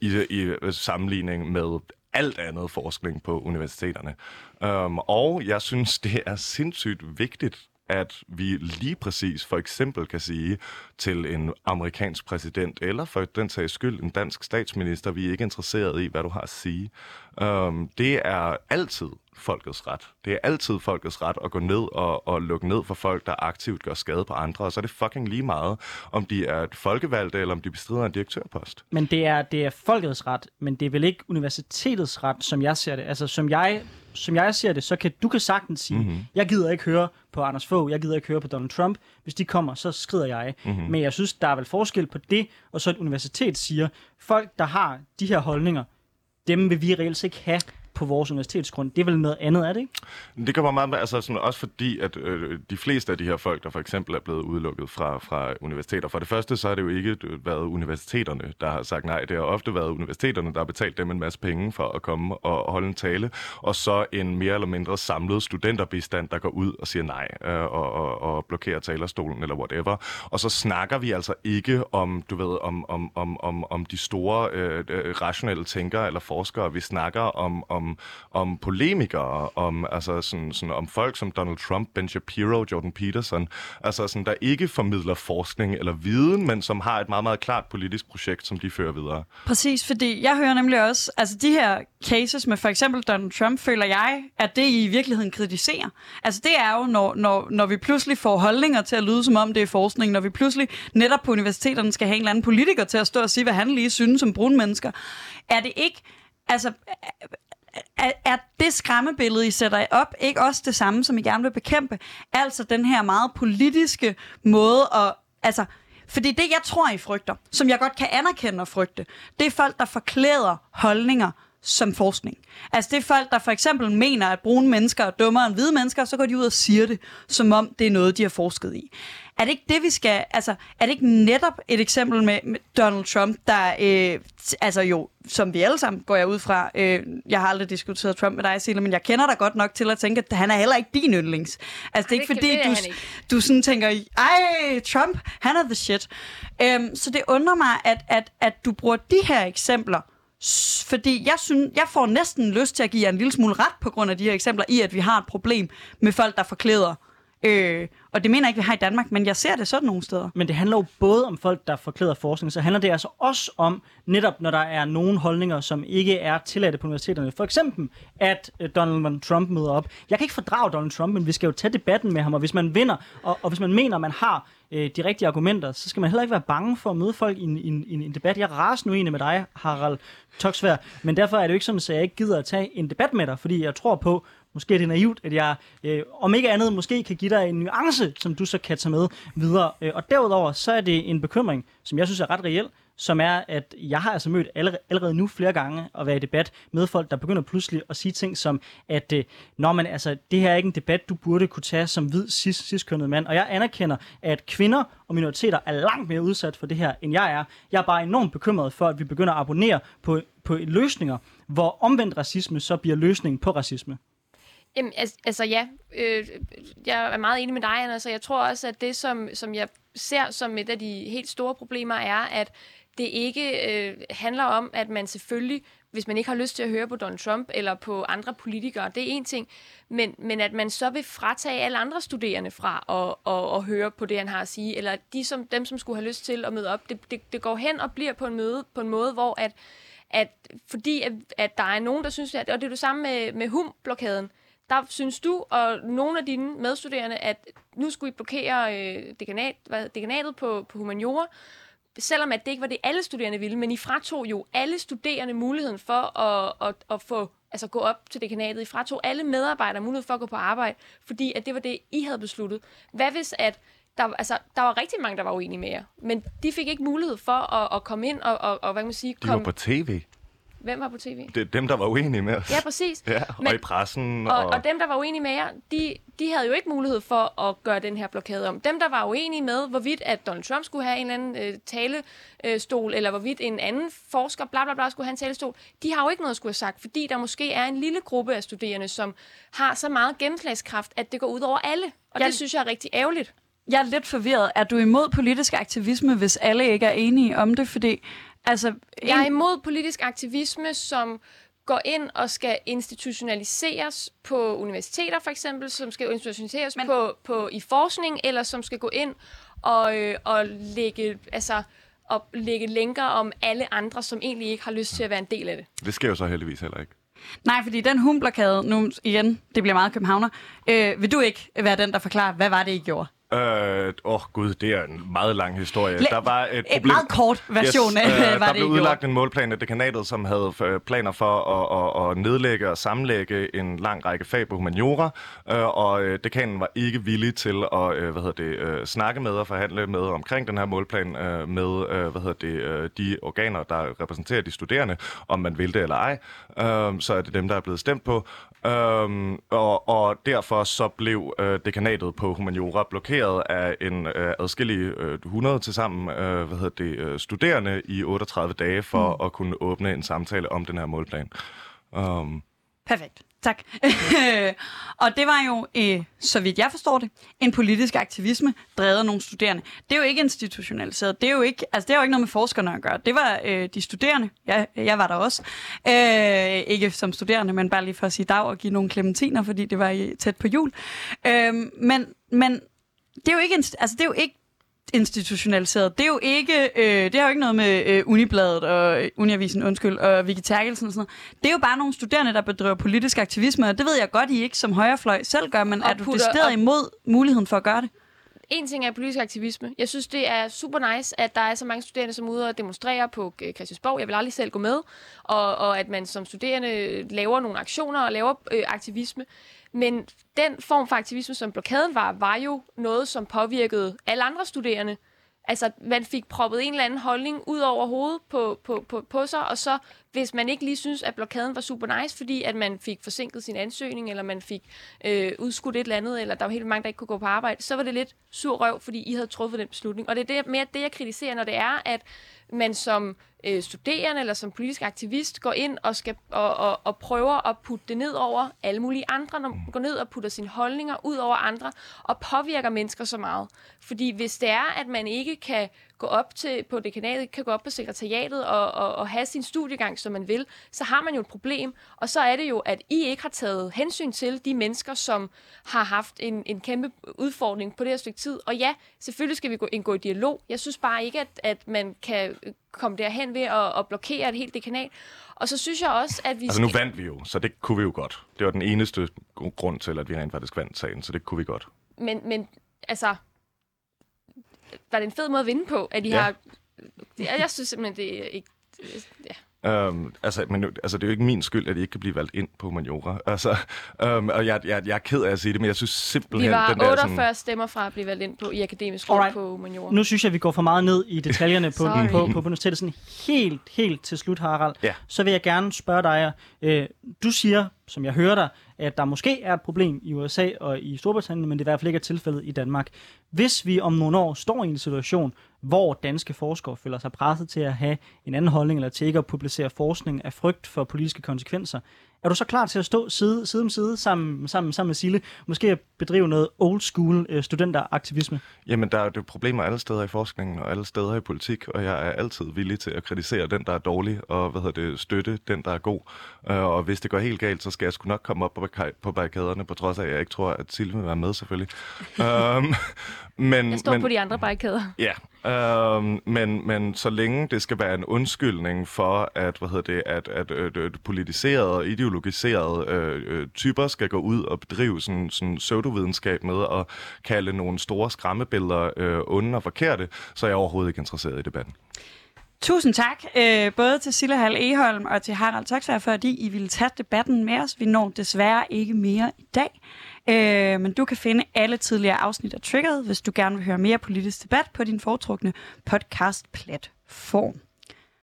[0.00, 1.78] i, i øh, sammenligning med
[2.12, 4.14] alt andet forskning på universiteterne.
[4.60, 10.20] Um, og jeg synes, det er sindssygt vigtigt, at vi lige præcis for eksempel kan
[10.20, 10.58] sige
[10.98, 15.44] til en amerikansk præsident, eller for den sags skyld en dansk statsminister, vi er ikke
[15.44, 16.90] interesseret i, hvad du har at sige.
[17.42, 19.08] Um, det er altid
[19.38, 20.08] folkets ret.
[20.24, 23.34] Det er altid folkets ret at gå ned og, og lukke ned for folk, der
[23.38, 25.78] aktivt gør skade på andre, og så er det fucking lige meget,
[26.12, 28.84] om de er et folkevalgte, eller om de bestrider en direktørpost.
[28.90, 32.62] Men det er, det er folkets ret, men det er vel ikke universitetets ret, som
[32.62, 33.02] jeg ser det.
[33.02, 33.82] Altså, som jeg,
[34.12, 36.18] som jeg ser det, så kan du kan sagtens sige, mm-hmm.
[36.34, 38.98] jeg gider ikke høre på Anders Fogh, jeg gider ikke høre på Donald Trump.
[39.22, 40.54] Hvis de kommer, så skrider jeg.
[40.64, 40.90] Mm-hmm.
[40.90, 44.50] Men jeg synes, der er vel forskel på det, og så et universitet siger, folk,
[44.58, 45.84] der har de her holdninger,
[46.48, 47.60] dem vil vi reelt ikke have
[47.98, 48.90] på vores universitetsgrund.
[48.90, 50.46] Det er vel noget andet, er det ikke?
[50.46, 53.36] Det kommer meget med, altså sådan, også fordi, at øh, de fleste af de her
[53.36, 56.74] folk, der for eksempel er blevet udelukket fra, fra universiteter, for det første, så har
[56.74, 59.20] det jo ikke øh, været universiteterne, der har sagt nej.
[59.20, 62.36] Det har ofte været universiteterne, der har betalt dem en masse penge for at komme
[62.36, 66.72] og holde en tale, og så en mere eller mindre samlet studenterbistand, der går ud
[66.78, 69.96] og siger nej øh, og, og, og blokerer talerstolen eller whatever.
[70.24, 73.96] Og så snakker vi altså ikke om, du ved, om, om, om, om, om de
[73.96, 76.72] store øh, øh rationelle tænkere eller forskere.
[76.72, 77.87] Vi snakker om, om
[78.30, 83.48] om, polemikere, om, altså sådan, sådan, om folk som Donald Trump, Ben Shapiro, Jordan Peterson,
[83.84, 87.64] altså sådan, der ikke formidler forskning eller viden, men som har et meget, meget klart
[87.64, 89.24] politisk projekt, som de fører videre.
[89.46, 93.60] Præcis, fordi jeg hører nemlig også, altså de her cases med for eksempel Donald Trump,
[93.60, 95.90] føler jeg, at det I i virkeligheden kritiserer.
[96.24, 99.36] Altså det er jo, når, når, når vi pludselig får holdninger til at lyde som
[99.36, 102.42] om det er forskning, når vi pludselig netop på universiteterne skal have en eller anden
[102.42, 104.90] politiker til at stå og sige, hvad han lige synes som brune mennesker.
[105.48, 106.00] Er det ikke,
[106.48, 106.72] altså
[107.96, 111.52] er, er det skræmmebillede, I sætter op, ikke også det samme, som I gerne vil
[111.52, 111.98] bekæmpe?
[112.32, 115.14] Altså den her meget politiske måde at...
[115.42, 115.64] Altså,
[116.08, 119.06] fordi det, jeg tror, I frygter, som jeg godt kan anerkende og frygte,
[119.38, 121.30] det er folk, der forklæder holdninger
[121.62, 122.36] som forskning.
[122.72, 125.72] Altså det er folk, der for eksempel mener, at brune mennesker er dummere end hvide
[125.72, 128.30] mennesker, så går de ud og siger det, som om det er noget, de har
[128.30, 128.90] forsket i.
[129.38, 130.24] Er det ikke det, vi skal...
[130.30, 133.72] Altså, er det ikke netop et eksempel med, med Donald Trump, der...
[133.80, 134.20] Øh,
[134.60, 136.70] altså jo, som vi alle sammen går jeg ud fra...
[136.74, 139.74] Øh, jeg har aldrig diskuteret Trump med dig, Silla, men jeg kender dig godt nok
[139.74, 141.58] til at tænke, at han er heller ikke din yndlings.
[141.94, 142.74] Altså, det er ikke fordi, du,
[143.36, 146.08] du sådan tænker, ej, Trump, han er the shit.
[146.62, 150.00] Øhm, så det undrer mig, at, at, at du bruger de her eksempler
[150.86, 153.74] fordi jeg, synes, jeg får næsten lyst til at give jer en lille smule ret
[153.80, 155.68] på grund af de her eksempler i, at vi har et problem
[156.00, 156.94] med folk, der forklæder
[157.42, 159.86] Øh, og det mener jeg ikke, vi har i Danmark, men jeg ser det sådan
[159.86, 160.30] nogle steder.
[160.34, 163.50] Men det handler jo både om folk, der forklæder forskning, så handler det altså også
[163.56, 167.32] om, netop når der er nogle holdninger, som ikke er tilladte på universiteterne.
[167.32, 167.88] For eksempel,
[168.20, 169.88] at øh, Donald Trump møder op.
[170.10, 172.40] Jeg kan ikke fordrage Donald Trump, men vi skal jo tage debatten med ham, og
[172.40, 175.72] hvis man vinder, og, og hvis man mener, at man har øh, de rigtige argumenter,
[175.72, 177.84] så skal man heller ikke være bange for at møde folk i en, i en,
[177.86, 178.38] i en debat.
[178.38, 179.98] Jeg raser nu uenig med dig, Harald
[180.38, 182.90] Toksvær, men derfor er det jo ikke sådan, at jeg ikke gider at tage en
[182.90, 184.24] debat med dig, fordi jeg tror på,
[184.58, 185.54] Måske er det naivt, at jeg,
[185.84, 188.90] øh, om ikke andet, måske kan give dig en nuance, som du så kan tage
[188.90, 189.72] med videre.
[189.80, 193.20] Øh, og derudover, så er det en bekymring, som jeg synes er ret reel, som
[193.20, 196.86] er, at jeg har altså mødt allerede, nu flere gange at være i debat med
[196.86, 199.24] folk, der begynder pludselig at sige ting som, at øh,
[199.56, 202.28] når man, altså, det her er ikke en debat, du burde kunne tage som hvid
[202.28, 203.26] cis, ciskønnet mand.
[203.26, 207.12] Og jeg anerkender, at kvinder og minoriteter er langt mere udsat for det her, end
[207.12, 207.44] jeg er.
[207.72, 211.78] Jeg er bare enormt bekymret for, at vi begynder at abonnere på, på løsninger, hvor
[211.80, 213.98] omvendt racisme så bliver løsningen på racisme.
[214.76, 216.28] Jamen, altså, altså ja, øh,
[216.86, 219.54] jeg er meget enig med dig, Anna, så jeg tror også, at det, som, som
[219.54, 222.52] jeg ser som et af de helt store problemer, er, at
[222.98, 226.68] det ikke øh, handler om, at man selvfølgelig, hvis man ikke har lyst til at
[226.68, 229.48] høre på Donald Trump eller på andre politikere, det er en ting,
[229.88, 233.90] men, men at man så vil fratage alle andre studerende fra at, at, at høre
[233.90, 236.44] på det, han har at sige, eller de som, dem, som skulle have lyst til
[236.44, 238.88] at møde op, det, det, det går hen og bliver på en, møde, på en
[238.88, 239.52] måde, hvor at,
[240.10, 240.28] at
[240.66, 243.32] fordi at, at der er nogen, der synes, at, og det er det samme med,
[243.32, 244.30] med hum-blokaden,
[244.70, 247.46] der synes du og nogle af dine medstuderende, at
[247.76, 251.26] nu skulle I blokere øh, dekanat, hvad, dekanatet på, på humaniora,
[251.98, 255.34] selvom at det ikke var det, alle studerende ville, men I fratog jo alle studerende
[255.34, 258.62] muligheden for at, at, at få altså gå op til dekanatet.
[258.62, 260.74] I fratog alle medarbejdere mulighed for at gå på arbejde,
[261.06, 262.62] fordi at det var det, I havde besluttet.
[262.92, 263.60] Hvad hvis at
[263.98, 266.82] der, altså, der var rigtig mange, der var uenige med jer, men de fik ikke
[266.82, 269.14] mulighed for at, at komme ind og, og, og hvad kan man sige...
[269.22, 269.38] De kom...
[269.38, 270.00] var på tv.
[270.60, 271.26] Hvem var på tv?
[271.34, 272.50] Det er dem, der var uenige med os.
[272.50, 273.02] Ja, præcis.
[273.06, 274.26] Ja, og Men- i pressen.
[274.26, 277.40] Og, og dem, der var uenige med jer, de, de havde jo ikke mulighed for
[277.40, 278.60] at gøre den her blokade om.
[278.60, 281.58] Dem, der var uenige med, hvorvidt at Donald Trump skulle have en eller anden øh,
[281.66, 286.02] talestol, eller hvorvidt en anden forsker, bla bla bla, skulle have en talestol, de har
[286.02, 288.42] jo ikke noget at skulle have sagt, fordi der måske er en lille gruppe af
[288.42, 289.14] studerende, som
[289.52, 291.84] har så meget gennemslagskraft, at det går ud over alle.
[292.10, 293.34] Og Jeg- det synes jeg er rigtig ærgerligt.
[293.70, 294.50] Jeg er lidt forvirret.
[294.54, 297.68] Er du imod politisk aktivisme, hvis alle ikke er enige om det?
[297.68, 298.02] Fordi,
[298.44, 298.72] altså...
[299.02, 301.20] Jeg er en- imod politisk aktivisme, som
[301.66, 306.94] går ind og skal institutionaliseres på universiteter for eksempel, som skal institutionaliseres Men- Men...
[306.96, 309.14] på, på, i forskning, eller som skal gå ind
[309.62, 311.62] og, øh, og lægge, altså,
[312.10, 315.24] og lægge lænker om alle andre, som egentlig ikke har lyst til at være en
[315.30, 315.66] del af det.
[315.84, 316.92] Det sker jo så heldigvis heller ikke.
[317.44, 320.28] Nej, fordi den humblokade, nu igen, det bliver meget københavner,
[320.70, 323.06] øh, vil du ikke være den, der forklarer, hvad var det, I gjorde?
[323.32, 323.38] Åh
[323.86, 325.96] øh, oh gud, det er en meget lang historie.
[325.96, 326.86] La- der var et En problem.
[326.86, 328.72] meget kort version af, øh, der det, I blev gjorde.
[328.80, 332.78] udlagt en målplan af dekanatet, som havde øh, planer for at, at, at nedlægge og
[332.78, 335.10] sammenlægge en lang række fag på humaniora,
[335.52, 339.20] øh, og øh, dekanen var ikke villig til at øh, hvad hedder det, øh, snakke
[339.20, 342.90] med og forhandle med omkring den her målplan øh, med øh, hvad hedder det, øh,
[342.98, 344.96] de organer, der repræsenterer de studerende,
[345.28, 346.18] om man vil det eller ej.
[346.58, 348.26] Øh, så er det dem, der er blevet stemt på.
[348.66, 354.92] Øhm, og, og derfor så blev øh, dekanatet på humaniora blokeret af en øh, adskillige
[354.96, 359.26] øh, 100 til sammen øh, hvad hedder det, øh, studerende i 38 dage for mm.
[359.26, 361.30] at kunne åbne en samtale om den her målplan.
[361.92, 362.42] Um,
[362.86, 363.22] Perfekt.
[363.42, 363.62] Tak.
[365.02, 367.10] og det var jo, øh, så vidt jeg forstår det,
[367.40, 369.62] en politisk aktivisme drevet af nogle studerende.
[369.88, 371.20] Det er jo ikke institutionaliseret.
[371.20, 372.98] Det er jo ikke, altså det har jo ikke noget med forskerne at gøre.
[373.06, 374.30] Det var øh, de studerende.
[374.46, 375.42] Jeg, jeg var der også.
[375.88, 379.42] Øh, ikke som studerende, men bare lige for at sige dag og give nogle klementiner,
[379.42, 380.72] fordi det var i, tæt på jul.
[381.26, 382.60] Øh, men, men
[383.14, 384.34] det er jo ikke, altså det er jo ikke
[384.94, 385.98] institutionaliseret.
[385.98, 389.10] Det er jo ikke, øh, det har jo ikke noget med øh, Unibladet og øh,
[389.16, 391.38] Uniavisen, undskyld, og Vicky Terkelsen og sådan noget.
[391.42, 394.30] Det er jo bare nogle studerende, der bedriver politisk aktivisme, og det ved jeg godt,
[394.30, 397.62] I ikke som højrefløj selv gør, men Og er du decideret imod muligheden for at
[397.62, 397.90] gøre det?
[398.50, 399.74] En ting er politisk aktivisme.
[399.78, 402.48] Jeg synes, det er super nice, at der er så mange studerende, som er ude
[402.48, 404.00] og demonstrere på øh, Christiansborg.
[404.00, 404.80] Jeg vil aldrig selv gå med.
[405.24, 409.24] Og, og at man som studerende laver nogle aktioner og laver øh, aktivisme.
[409.72, 414.46] Men den form for aktivisme, som blokaden var, var jo noget, som påvirkede alle andre
[414.46, 414.96] studerende.
[415.44, 419.26] Altså, man fik proppet en eller anden holdning ud over hovedet på, på, på, på
[419.26, 419.78] sig, og så,
[420.12, 423.44] hvis man ikke lige synes, at blokaden var super nice, fordi at man fik forsinket
[423.44, 424.62] sin ansøgning, eller man fik
[425.04, 427.26] øh, udskudt et eller andet, eller der var helt mange, der ikke kunne gå på
[427.26, 430.08] arbejde, så var det lidt sur røv, fordi I havde truffet den beslutning.
[430.08, 432.02] Og det er det, mere det, jeg kritiserer, når det er, at
[432.52, 436.96] man som øh, studerende eller som politisk aktivist går ind og, skal, og, og, og
[436.96, 440.30] prøver at putte det ned over alle mulige andre, når man går ned og putter
[440.30, 443.48] sine holdninger ud over andre, og påvirker mennesker så meget.
[443.80, 445.68] Fordi hvis det er, at man ikke kan
[445.98, 449.42] gå op til på dekanatet, kan gå op på sekretariatet og, og, og have sin
[449.42, 451.74] studiegang, som man vil, så har man jo et problem.
[451.96, 455.30] Og så er det jo, at I ikke har taget hensyn til de mennesker, som
[455.66, 458.40] har haft en, en kæmpe udfordring på det her stykke tid.
[458.46, 460.40] Og ja, selvfølgelig skal vi gå, indgå i dialog.
[460.48, 462.36] Jeg synes bare ikke, at, at man kan
[462.72, 464.90] komme derhen ved at, at blokere et helt dekanat.
[465.34, 467.76] Og så synes jeg også, at vi altså nu vandt vi jo, så det kunne
[467.76, 468.22] vi jo godt.
[468.38, 469.08] Det var den eneste
[469.40, 471.68] gr- grund til, at vi rent faktisk vandt sagen, så det kunne vi godt.
[471.98, 472.48] men, men
[472.88, 473.14] altså,
[474.92, 476.20] var det en fed måde at vinde på, at I Ja.
[476.20, 476.34] har...
[477.18, 478.48] Jeg, jeg synes simpelthen, det er ikke...
[479.24, 479.34] Ja.
[479.88, 482.00] Um, altså, men, nu- altså, det er jo ikke min skyld, at I ikke kan
[482.00, 483.18] blive valgt ind på humaniora.
[483.26, 483.56] Altså,
[484.04, 486.50] um, og jeg, jeg, jeg er ked af at sige det, men jeg synes simpelthen,
[486.50, 487.34] Vi var den der 48 sådan...
[487.34, 489.34] stemmer fra at blive valgt ind på i akademisk råd Alright.
[489.34, 489.92] på Humaniora.
[489.94, 492.78] Nu synes jeg, vi går for meget ned i detaljerne på, på, på, på universitetet.
[492.78, 492.94] Sådan
[493.26, 494.74] helt, helt til slut, Harald.
[494.82, 494.94] Ja.
[495.08, 496.32] Så vil jeg gerne spørge dig.
[496.62, 496.86] Øh,
[497.22, 498.48] du siger, som jeg hører dig,
[498.78, 501.70] at der måske er et problem i USA og i Storbritannien, men det er i
[501.70, 502.88] hvert fald ikke er tilfældet i Danmark.
[503.30, 507.48] Hvis vi om nogle år står i en situation, hvor danske forskere føler sig presset
[507.48, 510.84] til at have en anden holdning, eller til ikke at publicere forskning af frygt for
[510.84, 511.80] politiske konsekvenser,
[512.22, 514.94] er du så klar til at stå side, side om side sammen, sammen, sammen med
[514.94, 518.40] Sille, måske at bedrive noget old school øh, studenteraktivisme?
[518.66, 521.84] Jamen, der er jo problemer alle steder i forskningen og alle steder i politik, og
[521.84, 525.00] jeg er altid villig til at kritisere den, der er dårlig, og hvad hedder det,
[525.00, 526.00] støtte den, der er god.
[526.50, 528.66] Uh, og hvis det går helt galt, så skal jeg sgu nok komme op på,
[529.02, 531.68] på barrikaderne, på trods af, at jeg ikke tror, at Silve vil være med, selvfølgelig.
[532.18, 532.74] um,
[533.38, 534.82] men, Jeg står men, på de andre barrikader.
[534.98, 535.12] Ja,
[535.50, 540.02] øhm, men, men så længe det skal være en undskyldning for, at, hvad hedder det,
[540.06, 545.00] at, at, at, at politiserede og ideologiserede øh, øh, typer skal gå ud og bedrive
[545.00, 546.86] sådan, sådan pseudovidenskab med at
[547.24, 551.42] kalde nogle store skræmmebilleder øh, onde og forkerte, så er jeg overhovedet ikke interesseret i
[551.42, 551.74] debatten.
[552.60, 556.68] Tusind tak, øh, både til Silla Hall Eholm og til Harald Toksvær, fordi I ville
[556.68, 557.76] tage debatten med os.
[557.78, 559.80] Vi når desværre ikke mere i dag.
[560.28, 563.78] Øh, men du kan finde alle tidligere afsnit af Triggered, hvis du gerne vil høre
[563.78, 565.52] mere politisk debat på din foretrukne
[565.84, 567.60] podcast-platform.